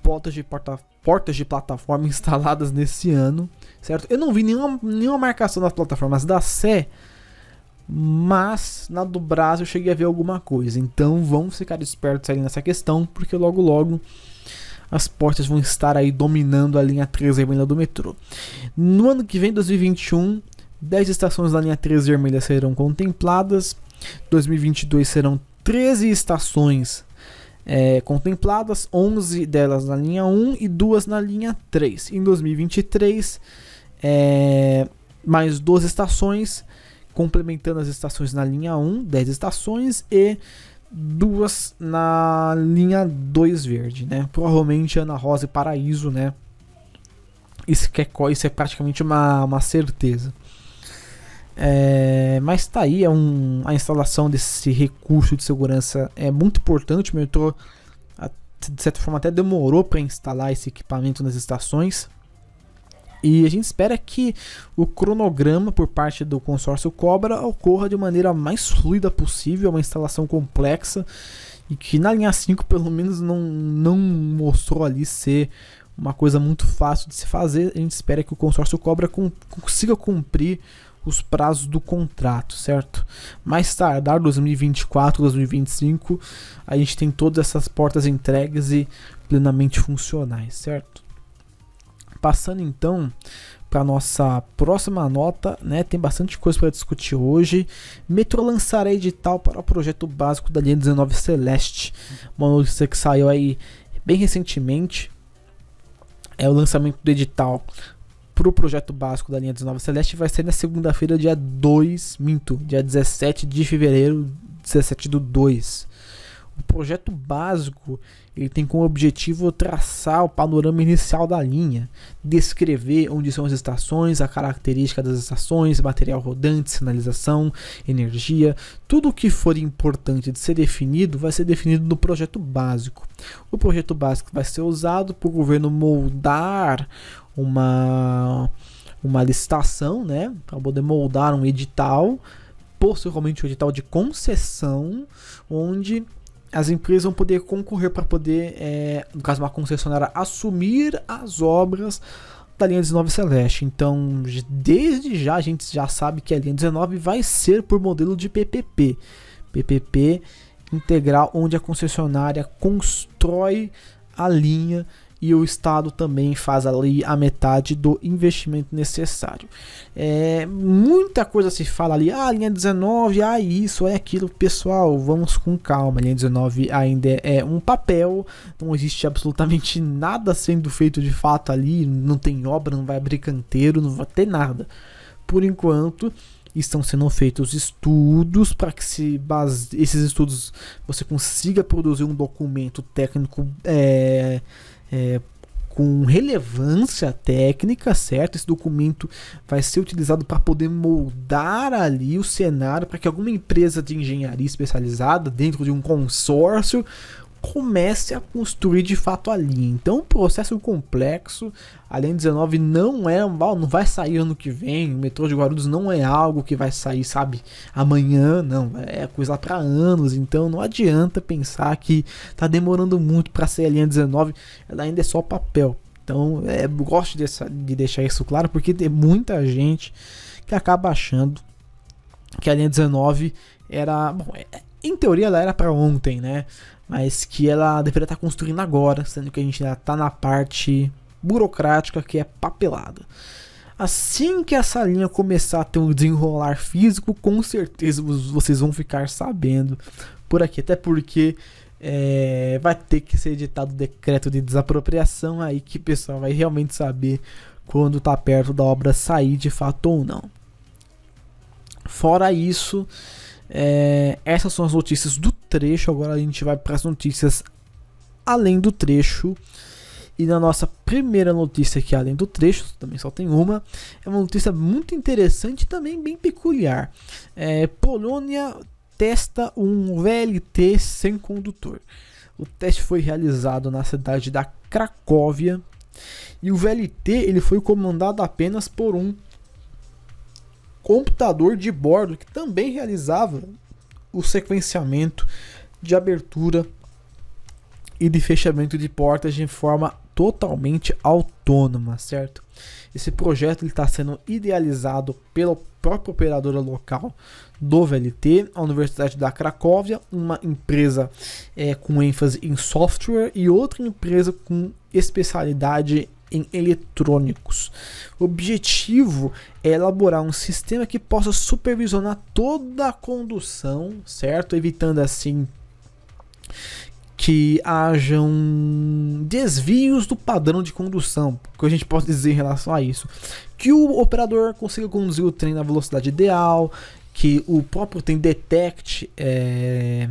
portas 0.00 0.32
de 0.32 0.44
porta 0.44 0.78
portas 1.04 1.36
de 1.36 1.44
plataforma 1.44 2.08
instaladas 2.08 2.72
nesse 2.72 3.10
ano, 3.12 3.48
certo? 3.80 4.06
Eu 4.10 4.18
não 4.18 4.32
vi 4.32 4.42
nenhuma, 4.42 4.80
nenhuma 4.82 5.18
marcação 5.18 5.62
das 5.62 5.72
plataformas 5.72 6.24
da 6.24 6.40
Sé, 6.40 6.88
mas 7.86 8.86
na 8.90 9.04
do 9.04 9.20
Brasil 9.20 9.62
eu 9.62 9.66
cheguei 9.66 9.92
a 9.92 9.94
ver 9.94 10.04
alguma 10.04 10.40
coisa. 10.40 10.80
Então 10.80 11.22
vamos 11.22 11.58
ficar 11.58 11.80
espertos 11.82 12.30
aí 12.30 12.40
nessa 12.40 12.62
questão, 12.62 13.06
porque 13.06 13.36
logo 13.36 13.60
logo 13.60 14.00
as 14.90 15.06
portas 15.06 15.46
vão 15.46 15.58
estar 15.58 15.96
aí 15.96 16.10
dominando 16.10 16.78
a 16.78 16.82
linha 16.82 17.06
3 17.06 17.36
vermelha 17.36 17.66
do 17.66 17.76
metrô. 17.76 18.16
No 18.76 19.10
ano 19.10 19.24
que 19.24 19.38
vem, 19.38 19.52
2021, 19.52 20.40
10 20.80 21.08
estações 21.08 21.52
da 21.52 21.60
linha 21.60 21.76
3 21.76 22.06
vermelha 22.06 22.40
serão 22.40 22.74
contempladas. 22.74 23.76
2022 24.30 25.08
serão 25.08 25.40
13 25.62 26.10
estações 26.10 27.04
é, 27.66 28.00
contempladas, 28.00 28.88
11 28.92 29.46
delas 29.46 29.86
na 29.86 29.96
linha 29.96 30.24
1 30.24 30.56
e 30.60 30.68
duas 30.68 31.06
na 31.06 31.20
linha 31.20 31.56
3. 31.70 32.12
Em 32.12 32.22
2023, 32.22 33.40
é, 34.02 34.88
mais 35.24 35.58
duas 35.58 35.84
estações, 35.84 36.64
complementando 37.14 37.80
as 37.80 37.88
estações 37.88 38.32
na 38.32 38.44
linha 38.44 38.76
1, 38.76 39.04
10 39.04 39.28
estações, 39.28 40.04
e 40.10 40.36
duas 40.90 41.74
na 41.78 42.54
linha 42.56 43.06
2 43.06 43.64
verde, 43.64 44.06
né? 44.06 44.28
Provavelmente 44.32 44.98
Ana 44.98 45.16
Rosa 45.16 45.46
e 45.46 45.48
Paraíso, 45.48 46.10
né? 46.10 46.34
Isso, 47.66 47.90
que 47.90 48.02
é, 48.02 48.08
isso 48.30 48.46
é 48.46 48.50
praticamente 48.50 49.02
uma, 49.02 49.44
uma 49.44 49.60
certeza. 49.60 50.34
É, 51.56 52.40
mas 52.40 52.66
tá 52.66 52.80
aí, 52.80 53.04
é 53.04 53.10
um, 53.10 53.62
a 53.64 53.74
instalação 53.74 54.28
desse 54.28 54.72
recurso 54.72 55.36
de 55.36 55.44
segurança 55.44 56.10
é 56.16 56.30
muito 56.30 56.58
importante. 56.58 57.12
O 57.12 57.16
metrô, 57.16 57.54
de 58.70 58.82
certa 58.82 59.00
forma, 59.00 59.18
até 59.18 59.30
demorou 59.30 59.84
para 59.84 60.00
instalar 60.00 60.52
esse 60.52 60.68
equipamento 60.68 61.22
nas 61.22 61.34
estações. 61.34 62.08
E 63.22 63.46
a 63.46 63.48
gente 63.48 63.64
espera 63.64 63.96
que 63.96 64.34
o 64.76 64.86
cronograma 64.86 65.72
por 65.72 65.86
parte 65.86 66.24
do 66.26 66.38
consórcio 66.38 66.90
Cobra 66.90 67.40
ocorra 67.40 67.88
de 67.88 67.96
maneira 67.96 68.34
mais 68.34 68.68
fluida 68.68 69.10
possível, 69.10 69.70
uma 69.70 69.80
instalação 69.80 70.26
complexa 70.26 71.06
e 71.70 71.74
que 71.74 71.98
na 71.98 72.12
linha 72.12 72.30
5 72.30 72.64
pelo 72.66 72.90
menos 72.90 73.22
não, 73.22 73.40
não 73.40 73.96
mostrou 73.96 74.84
ali 74.84 75.06
ser 75.06 75.48
uma 75.96 76.12
coisa 76.12 76.38
muito 76.38 76.66
fácil 76.66 77.08
de 77.08 77.14
se 77.14 77.24
fazer. 77.24 77.72
A 77.74 77.78
gente 77.78 77.92
espera 77.92 78.22
que 78.22 78.32
o 78.32 78.36
consórcio 78.36 78.76
Cobra 78.78 79.08
consiga 79.08 79.96
cumprir 79.96 80.60
os 81.04 81.20
prazos 81.20 81.66
do 81.66 81.80
contrato, 81.80 82.54
certo? 82.54 83.06
Mais 83.44 83.74
tardar 83.74 84.20
2024, 84.20 85.22
2025, 85.22 86.20
a 86.66 86.76
gente 86.76 86.96
tem 86.96 87.10
todas 87.10 87.46
essas 87.46 87.68
portas 87.68 88.06
entregues 88.06 88.70
e 88.70 88.88
plenamente 89.28 89.80
funcionais, 89.80 90.54
certo? 90.54 91.02
Passando 92.20 92.62
então 92.62 93.12
para 93.74 93.82
nossa 93.82 94.40
próxima 94.56 95.08
nota, 95.08 95.58
né? 95.60 95.82
Tem 95.82 95.98
bastante 95.98 96.38
coisa 96.38 96.56
para 96.60 96.70
discutir 96.70 97.16
hoje. 97.16 97.66
Metro 98.08 98.40
lançará 98.40 98.94
edital 98.94 99.40
para 99.40 99.58
o 99.58 99.64
projeto 99.64 100.06
básico 100.06 100.52
da 100.52 100.60
linha 100.60 100.76
19 100.76 101.12
Celeste. 101.12 101.92
Uma 102.38 102.48
notícia 102.48 102.86
que 102.86 102.96
saiu 102.96 103.28
aí 103.28 103.58
bem 104.06 104.16
recentemente. 104.16 105.10
É 106.38 106.48
o 106.48 106.52
lançamento 106.52 106.98
do 107.02 107.10
edital 107.10 107.64
para 108.34 108.48
o 108.48 108.52
projeto 108.52 108.92
básico 108.92 109.30
da 109.30 109.38
linha 109.38 109.52
19 109.52 109.78
Celeste 109.80 110.16
vai 110.16 110.28
ser 110.28 110.44
na 110.44 110.52
segunda-feira, 110.52 111.16
dia 111.16 111.36
2, 111.36 112.18
minto, 112.18 112.56
dia 112.64 112.82
17 112.82 113.46
de 113.46 113.64
fevereiro, 113.64 114.30
17 114.62 115.08
do 115.08 115.20
2. 115.20 115.86
O 116.56 116.62
projeto 116.62 117.10
básico 117.10 117.98
ele 118.36 118.48
tem 118.48 118.64
como 118.66 118.84
objetivo 118.84 119.50
traçar 119.52 120.24
o 120.24 120.28
panorama 120.28 120.82
inicial 120.82 121.26
da 121.26 121.40
linha, 121.42 121.88
descrever 122.22 123.08
onde 123.10 123.30
são 123.30 123.44
as 123.44 123.52
estações, 123.52 124.20
a 124.20 124.28
característica 124.28 125.02
das 125.02 125.18
estações, 125.18 125.80
material 125.80 126.20
rodante, 126.20 126.70
sinalização, 126.70 127.52
energia, 127.86 128.56
tudo 128.86 129.08
o 129.08 129.12
que 129.12 129.30
for 129.30 129.56
importante 129.56 130.30
de 130.30 130.38
ser 130.38 130.54
definido 130.54 131.18
vai 131.18 131.32
ser 131.32 131.44
definido 131.44 131.84
no 131.84 131.96
projeto 131.96 132.38
básico. 132.38 133.06
O 133.50 133.58
projeto 133.58 133.94
básico 133.94 134.30
vai 134.32 134.44
ser 134.44 134.62
usado 134.62 135.14
para 135.14 135.28
o 135.28 135.32
governo 135.32 135.70
moldar 135.70 136.88
uma 137.36 138.50
uma 139.02 139.22
licitação, 139.22 140.02
né, 140.02 140.32
para 140.46 140.58
poder 140.58 140.80
moldar 140.80 141.34
um 141.34 141.44
edital, 141.44 142.18
possivelmente 142.80 143.44
um 143.44 143.46
edital 143.46 143.70
de 143.70 143.82
concessão, 143.82 145.06
onde 145.48 146.02
as 146.50 146.70
empresas 146.70 147.04
vão 147.04 147.12
poder 147.12 147.40
concorrer 147.40 147.90
para 147.90 148.04
poder, 148.04 148.54
é, 148.56 149.06
no 149.14 149.20
caso 149.20 149.42
uma 149.42 149.50
concessionária, 149.50 150.10
assumir 150.14 151.02
as 151.06 151.42
obras 151.42 152.00
da 152.56 152.66
linha 152.66 152.80
19 152.80 153.10
Celeste. 153.10 153.64
Então, 153.64 154.22
desde 154.48 155.16
já 155.22 155.34
a 155.34 155.40
gente 155.40 155.70
já 155.70 155.86
sabe 155.86 156.20
que 156.20 156.34
a 156.34 156.38
linha 156.38 156.54
19 156.54 156.96
vai 156.96 157.22
ser 157.22 157.62
por 157.62 157.80
modelo 157.80 158.16
de 158.16 158.28
PPP. 158.28 158.96
PPP 159.52 160.22
integral, 160.72 161.30
onde 161.34 161.56
a 161.56 161.60
concessionária 161.60 162.44
constrói 162.44 163.70
a 164.16 164.28
linha 164.28 164.86
e 165.24 165.34
o 165.34 165.42
Estado 165.42 165.90
também 165.90 166.34
faz 166.34 166.66
ali 166.66 167.02
a 167.02 167.16
metade 167.16 167.74
do 167.74 167.98
investimento 168.02 168.76
necessário. 168.76 169.48
É, 169.96 170.44
muita 170.44 171.24
coisa 171.24 171.48
se 171.48 171.64
fala 171.64 171.94
ali, 171.94 172.10
ah, 172.10 172.30
linha 172.30 172.50
19, 172.50 173.22
ah, 173.22 173.40
isso, 173.40 173.86
é 173.86 173.94
aquilo. 173.94 174.28
Pessoal, 174.28 174.98
vamos 174.98 175.38
com 175.38 175.56
calma. 175.56 175.98
Linha 175.98 176.14
19 176.14 176.70
ainda 176.70 177.08
é 177.22 177.42
um 177.42 177.58
papel, 177.58 178.26
não 178.60 178.74
existe 178.74 179.06
absolutamente 179.06 179.80
nada 179.80 180.34
sendo 180.34 180.68
feito 180.68 181.00
de 181.00 181.10
fato 181.10 181.52
ali, 181.52 181.86
não 181.86 182.18
tem 182.18 182.46
obra, 182.46 182.76
não 182.76 182.84
vai 182.84 182.98
abrir 182.98 183.16
canteiro, 183.16 183.80
não 183.80 183.92
vai 183.92 184.04
ter 184.04 184.26
nada. 184.26 184.68
Por 185.26 185.42
enquanto, 185.42 186.12
estão 186.54 186.82
sendo 186.82 187.08
feitos 187.10 187.52
estudos 187.52 188.52
para 188.52 188.70
que 188.70 188.84
se 188.84 189.18
base, 189.18 189.68
esses 189.72 190.02
estudos 190.04 190.52
você 190.86 191.02
consiga 191.02 191.64
produzir 191.64 192.04
um 192.04 192.14
documento 192.14 192.80
técnico 192.82 193.48
é, 193.64 194.40
é, 194.94 195.20
com 195.68 196.04
relevância 196.04 197.12
técnica, 197.12 197.94
certo? 197.94 198.36
Esse 198.36 198.46
documento 198.46 199.10
vai 199.46 199.60
ser 199.60 199.80
utilizado 199.80 200.24
para 200.24 200.38
poder 200.38 200.70
moldar 200.70 201.72
ali 201.72 202.16
o 202.16 202.22
cenário 202.22 202.86
para 202.86 202.98
que 202.98 203.08
alguma 203.08 203.28
empresa 203.28 203.82
de 203.82 203.96
engenharia 203.96 204.46
especializada 204.46 205.30
dentro 205.30 205.64
de 205.64 205.72
um 205.72 205.82
consórcio 205.82 206.86
comece 207.52 208.14
a 208.14 208.20
construir 208.20 208.82
de 208.82 208.96
fato 208.96 209.30
a 209.30 209.36
linha. 209.36 209.74
Então, 209.74 209.98
um 209.98 210.04
processo 210.04 210.58
complexo. 210.58 211.52
A 211.88 211.98
linha 211.98 212.14
19 212.14 212.58
não 212.58 213.08
é, 213.08 213.20
não 213.20 213.66
vai 213.66 213.86
sair 213.86 214.16
ano 214.16 214.34
que 214.34 214.50
vem. 214.50 214.94
O 214.94 214.98
metrô 214.98 215.28
de 215.28 215.34
Guarulhos 215.34 215.66
não 215.66 215.92
é 215.92 216.02
algo 216.02 216.42
que 216.42 216.56
vai 216.56 216.72
sair, 216.72 217.04
sabe, 217.04 217.42
amanhã, 217.74 218.42
não. 218.42 218.72
É 218.86 219.06
coisa 219.06 219.36
para 219.36 219.56
anos. 219.56 220.14
Então, 220.14 220.48
não 220.48 220.60
adianta 220.60 221.20
pensar 221.20 221.76
que 221.76 222.04
tá 222.36 222.46
demorando 222.46 222.98
muito 222.98 223.30
para 223.30 223.46
ser 223.46 223.66
a 223.66 223.68
linha 223.68 223.86
19. 223.86 224.34
Ela 224.68 224.84
ainda 224.84 225.00
é 225.00 225.04
só 225.04 225.20
papel. 225.22 225.76
Então, 226.02 226.42
é, 226.46 226.66
gosto 226.66 227.16
de, 227.16 227.24
de 227.24 227.74
deixar 227.74 228.02
isso 228.02 228.24
claro 228.24 228.48
porque 228.48 228.74
tem 228.74 228.88
muita 228.88 229.44
gente 229.46 229.92
que 230.46 230.54
acaba 230.54 230.90
achando 230.90 231.40
que 232.40 232.50
a 232.50 232.54
linha 232.54 232.68
19 232.68 233.32
era, 233.70 234.12
bom, 234.12 234.32
é, 234.34 234.62
em 234.82 234.96
teoria 234.96 235.26
ela 235.26 235.40
era 235.40 235.54
para 235.54 235.72
ontem, 235.72 236.20
né? 236.20 236.44
Mas 236.88 237.24
que 237.24 237.48
ela 237.48 237.82
deveria 237.82 238.04
estar 238.04 238.16
construindo 238.16 238.60
agora, 238.60 239.04
sendo 239.04 239.30
que 239.30 239.40
a 239.40 239.42
gente 239.42 239.62
ainda 239.62 239.74
está 239.74 239.96
na 239.96 240.10
parte 240.10 240.92
burocrática 241.22 242.02
que 242.02 242.18
é 242.18 242.24
papelada. 242.24 243.02
Assim 243.78 244.44
que 244.44 244.54
essa 244.54 244.84
linha 244.84 245.08
começar 245.08 245.62
a 245.62 245.64
ter 245.64 245.80
um 245.80 245.92
desenrolar 245.92 246.56
físico, 246.56 247.12
com 247.14 247.42
certeza 247.42 248.02
vocês 248.02 248.60
vão 248.60 248.72
ficar 248.72 249.08
sabendo 249.08 249.76
por 250.28 250.42
aqui, 250.42 250.60
até 250.60 250.76
porque 250.76 251.36
é, 251.80 252.58
vai 252.62 252.74
ter 252.74 253.00
que 253.00 253.18
ser 253.18 253.30
editado 253.30 253.72
o 253.72 253.76
decreto 253.76 254.30
de 254.30 254.40
desapropriação 254.40 255.40
aí 255.40 255.60
que 255.60 255.78
o 255.78 255.80
pessoal 255.80 256.20
vai 256.20 256.32
realmente 256.32 256.74
saber 256.74 257.20
quando 257.66 257.98
está 257.98 258.16
perto 258.16 258.52
da 258.52 258.62
obra 258.62 258.92
sair 258.92 259.36
de 259.36 259.50
fato 259.50 259.90
ou 259.90 260.04
não. 260.04 260.22
Fora 261.84 262.32
isso, 262.32 262.86
é, 263.56 264.18
essas 264.24 264.52
são 264.52 264.64
as 264.64 264.72
notícias 264.72 265.16
do 265.16 265.30
trecho. 265.30 265.88
Agora 265.88 266.14
a 266.14 266.18
gente 266.18 266.42
vai 266.42 266.56
para 266.56 266.74
as 266.74 266.82
notícias 266.82 267.44
além 268.26 268.58
do 268.58 268.72
trecho. 268.72 269.36
E 270.18 270.26
na 270.26 270.38
nossa 270.40 270.66
primeira 270.66 271.32
notícia 271.32 271.78
aqui, 271.78 271.94
além 271.94 272.14
do 272.14 272.26
trecho, 272.26 272.64
também 272.78 272.98
só 272.98 273.10
tem 273.10 273.28
uma, 273.28 273.64
é 274.04 274.08
uma 274.08 274.20
notícia 274.20 274.52
muito 274.52 274.94
interessante 274.94 275.62
e 275.62 275.66
também 275.66 276.00
bem 276.00 276.16
peculiar. 276.16 276.92
É, 277.34 277.66
Polônia 277.66 278.56
testa 278.98 279.52
um 279.56 280.00
VLT 280.00 280.78
sem 280.78 281.18
condutor. 281.18 281.80
O 282.38 282.46
teste 282.46 282.82
foi 282.82 283.00
realizado 283.00 283.70
na 283.70 283.82
cidade 283.84 284.30
da 284.30 284.44
Cracóvia 284.68 285.60
e 286.42 286.50
o 286.50 286.56
VLT 286.56 287.10
ele 287.10 287.40
foi 287.40 287.60
comandado 287.60 288.22
apenas 288.22 288.68
por 288.68 288.94
um 288.94 289.14
computador 290.84 291.56
de 291.56 291.72
bordo 291.72 292.16
que 292.16 292.30
também 292.30 292.72
realizava 292.72 293.42
o 294.12 294.22
sequenciamento 294.22 295.26
de 295.82 295.96
abertura 295.96 296.64
e 297.98 298.08
de 298.08 298.20
fechamento 298.20 298.76
de 298.76 298.88
portas 298.88 299.34
de 299.34 299.46
forma 299.46 299.94
totalmente 300.14 300.94
autônoma, 301.02 301.98
certo? 301.98 302.44
Esse 302.94 303.10
projeto 303.10 303.66
está 303.66 303.86
sendo 303.88 304.20
idealizado 304.28 305.16
pela 305.32 305.56
própria 305.82 306.12
operadora 306.12 306.60
local 306.60 307.12
do 307.60 307.84
VLT, 307.84 308.50
a 308.54 308.62
Universidade 308.62 309.16
da 309.16 309.32
Cracóvia, 309.32 310.00
uma 310.12 310.38
empresa 310.42 311.10
é, 311.56 311.74
com 311.74 312.02
ênfase 312.02 312.38
em 312.42 312.56
software 312.56 313.32
e 313.34 313.48
outra 313.48 313.82
empresa 313.82 314.32
com 314.32 314.70
especialidade 314.92 316.08
em 316.36 316.46
eletrônicos. 316.52 317.70
O 318.18 318.24
objetivo 318.24 319.32
é 319.62 319.70
elaborar 319.70 320.22
um 320.22 320.32
sistema 320.32 320.86
que 320.86 320.98
possa 320.98 321.32
supervisionar 321.32 322.18
toda 322.34 322.88
a 322.88 322.92
condução, 322.92 323.94
certo? 324.04 324.56
Evitando 324.56 324.98
assim 324.98 325.46
que 327.16 327.60
hajam 327.64 328.28
desvios 329.22 330.06
do 330.06 330.16
padrão 330.16 330.62
de 330.62 330.72
condução. 330.72 331.38
Que 331.58 331.64
a 331.64 331.68
gente 331.68 331.84
pode 331.84 332.06
dizer 332.06 332.32
em 332.32 332.34
relação 332.34 332.74
a 332.74 332.82
isso? 332.82 333.08
Que 333.56 333.72
o 333.72 333.98
operador 333.98 334.52
consiga 334.54 334.88
conduzir 334.88 335.24
o 335.24 335.32
trem 335.32 335.54
na 335.54 335.62
velocidade 335.62 336.08
ideal, 336.08 336.72
que 337.14 337.42
o 337.46 337.62
próprio 337.62 338.02
trem 338.02 338.18
detecte 338.18 339.08
é, 339.16 340.10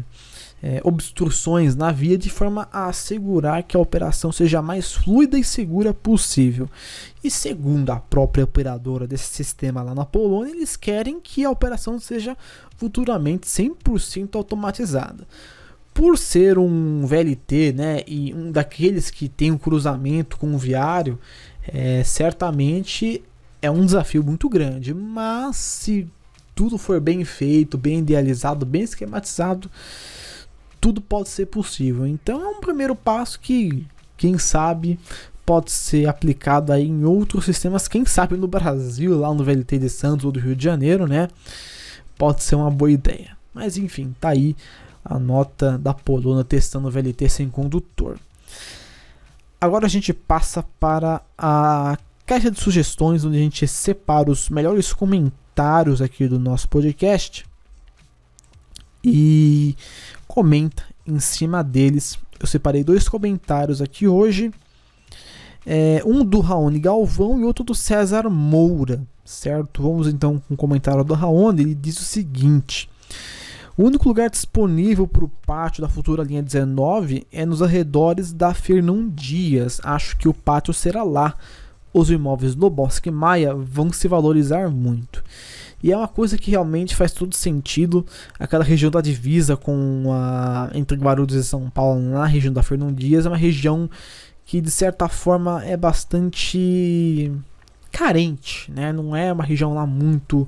é, 0.64 0.80
obstruções 0.82 1.76
na 1.76 1.92
via 1.92 2.18
de 2.18 2.30
forma 2.30 2.70
a 2.72 2.88
assegurar 2.88 3.64
que 3.64 3.76
a 3.76 3.80
operação 3.80 4.32
seja 4.32 4.60
a 4.60 4.62
mais 4.62 4.94
fluida 4.94 5.38
e 5.38 5.44
segura 5.44 5.94
possível. 5.94 6.70
E 7.22 7.30
segundo 7.30 7.90
a 7.90 7.98
própria 7.98 8.46
operadora 8.46 9.06
desse 9.06 9.34
sistema 9.34 9.84
lá 9.84 9.94
na 9.94 10.06
Polônia, 10.06 10.54
eles 10.54 10.78
querem 10.78 11.20
que 11.20 11.44
a 11.44 11.52
operação 11.52 12.00
seja 12.00 12.38
futuramente 12.78 13.46
100% 13.46 14.36
automatizada. 14.36 15.28
Por 15.94 16.18
ser 16.18 16.58
um 16.58 17.06
VLT, 17.06 17.74
né, 17.74 18.02
e 18.08 18.34
um 18.34 18.50
daqueles 18.50 19.12
que 19.12 19.28
tem 19.28 19.52
um 19.52 19.58
cruzamento 19.58 20.38
com 20.38 20.56
o 20.56 20.58
viário, 20.58 21.20
é, 21.68 22.04
certamente 22.06 23.22
é 23.62 23.70
um 23.70 23.86
desafio 23.86 24.24
muito 24.24 24.48
grande, 24.48 24.94
mas 24.94 25.58
se 25.58 26.08
tudo 26.56 26.78
for 26.78 27.02
bem 27.02 27.26
feito, 27.26 27.78
bem 27.78 28.00
idealizado, 28.00 28.66
bem 28.66 28.84
esquematizado, 28.84 29.70
tudo 30.84 31.00
pode 31.00 31.30
ser 31.30 31.46
possível. 31.46 32.06
Então 32.06 32.42
é 32.42 32.50
um 32.50 32.60
primeiro 32.60 32.94
passo 32.94 33.40
que, 33.40 33.88
quem 34.18 34.38
sabe, 34.38 35.00
pode 35.46 35.72
ser 35.72 36.10
aplicado 36.10 36.74
aí 36.74 36.86
em 36.86 37.06
outros 37.06 37.46
sistemas, 37.46 37.88
quem 37.88 38.04
sabe 38.04 38.36
no 38.36 38.50
Brasil, 38.50 39.18
lá 39.18 39.34
no 39.34 39.46
VLT 39.46 39.78
de 39.80 39.90
Santos 39.90 40.26
ou 40.26 40.32
do 40.34 40.42
Rio 40.42 40.54
de 40.54 40.66
Janeiro, 40.66 41.08
né? 41.08 41.30
Pode 42.18 42.44
ser 42.44 42.56
uma 42.56 42.70
boa 42.70 42.92
ideia. 42.92 43.38
Mas 43.54 43.78
enfim, 43.78 44.14
tá 44.20 44.30
aí 44.30 44.58
a 45.06 45.18
nota 45.18 45.78
da 45.78 45.94
Polônia 45.94 46.44
testando 46.44 46.90
o 46.90 46.92
VLT 46.92 47.30
sem 47.30 47.50
condutor. 47.50 48.20
Agora 49.62 49.86
a 49.86 49.90
gente 49.90 50.12
passa 50.12 50.66
para 50.82 51.22
a 51.38 51.98
caixa 52.26 52.52
de 52.52 52.60
sugestões 52.60 53.24
onde 53.24 53.38
a 53.38 53.42
gente 53.42 53.66
separa 53.70 54.30
os 54.30 54.50
melhores 54.50 54.92
comentários 54.92 56.02
aqui 56.02 56.28
do 56.28 56.38
nosso 56.38 56.68
podcast 56.68 57.46
e 59.04 59.76
comenta 60.34 60.84
em 61.06 61.20
cima 61.20 61.64
deles. 61.64 62.18
Eu 62.40 62.48
separei 62.48 62.84
dois 62.84 63.08
comentários 63.08 63.84
aqui 63.84 64.08
hoje. 64.08 64.52
É, 65.64 66.02
um 66.04 66.26
do 66.26 66.40
Raoni 66.40 66.80
Galvão 66.80 67.40
e 67.40 67.44
outro 67.44 67.64
do 67.64 67.76
César 67.76 68.28
Moura, 68.32 69.04
certo? 69.24 69.84
Vamos 69.84 70.08
então 70.08 70.42
com 70.48 70.56
o 70.56 70.58
comentário 70.58 71.04
do 71.04 71.14
Raoni. 71.14 71.62
Ele 71.62 71.76
diz 71.76 72.00
o 72.00 72.04
seguinte: 72.04 72.90
O 73.78 73.84
único 73.84 74.08
lugar 74.08 74.28
disponível 74.28 75.08
para 75.08 75.24
o 75.24 75.32
pátio 75.46 75.84
da 75.84 75.88
futura 75.88 76.24
linha 76.24 76.42
19 76.42 77.28
é 77.32 77.46
nos 77.46 77.62
arredores 77.62 78.34
da 78.34 78.56
Fernão 78.56 79.08
Dias. 79.08 79.80
Acho 79.84 80.18
que 80.18 80.28
o 80.28 80.34
pátio 80.34 80.74
será 80.74 81.04
lá. 81.04 81.36
Os 81.94 82.10
imóveis 82.10 82.56
do 82.56 82.72
Bosque 82.72 83.12
Maia 83.12 83.54
vão 83.54 83.94
se 83.94 84.08
valorizar 84.08 84.68
muito. 84.72 85.24
E 85.84 85.92
é 85.92 85.98
uma 85.98 86.08
coisa 86.08 86.38
que 86.38 86.50
realmente 86.50 86.96
faz 86.96 87.12
todo 87.12 87.36
sentido. 87.36 88.06
Aquela 88.40 88.64
região 88.64 88.90
da 88.90 89.02
divisa 89.02 89.58
com 89.58 90.06
a 90.14 90.72
entre 90.74 90.98
Guarulhos 90.98 91.36
e 91.36 91.44
São 91.44 91.70
Paulo, 91.70 92.00
na 92.00 92.26
região 92.26 92.54
da 92.54 92.64
Fernão 92.64 92.92
Dias, 92.92 93.26
é 93.26 93.30
uma 93.30 93.38
região 93.38 93.90
que 94.46 94.62
de 94.62 94.72
certa 94.72 95.10
forma 95.10 95.64
é 95.66 95.76
bastante 95.76 97.30
carente, 97.92 98.72
né? 98.72 98.94
Não 98.94 99.14
é 99.14 99.32
uma 99.32 99.44
região 99.44 99.74
lá 99.74 99.86
muito 99.86 100.48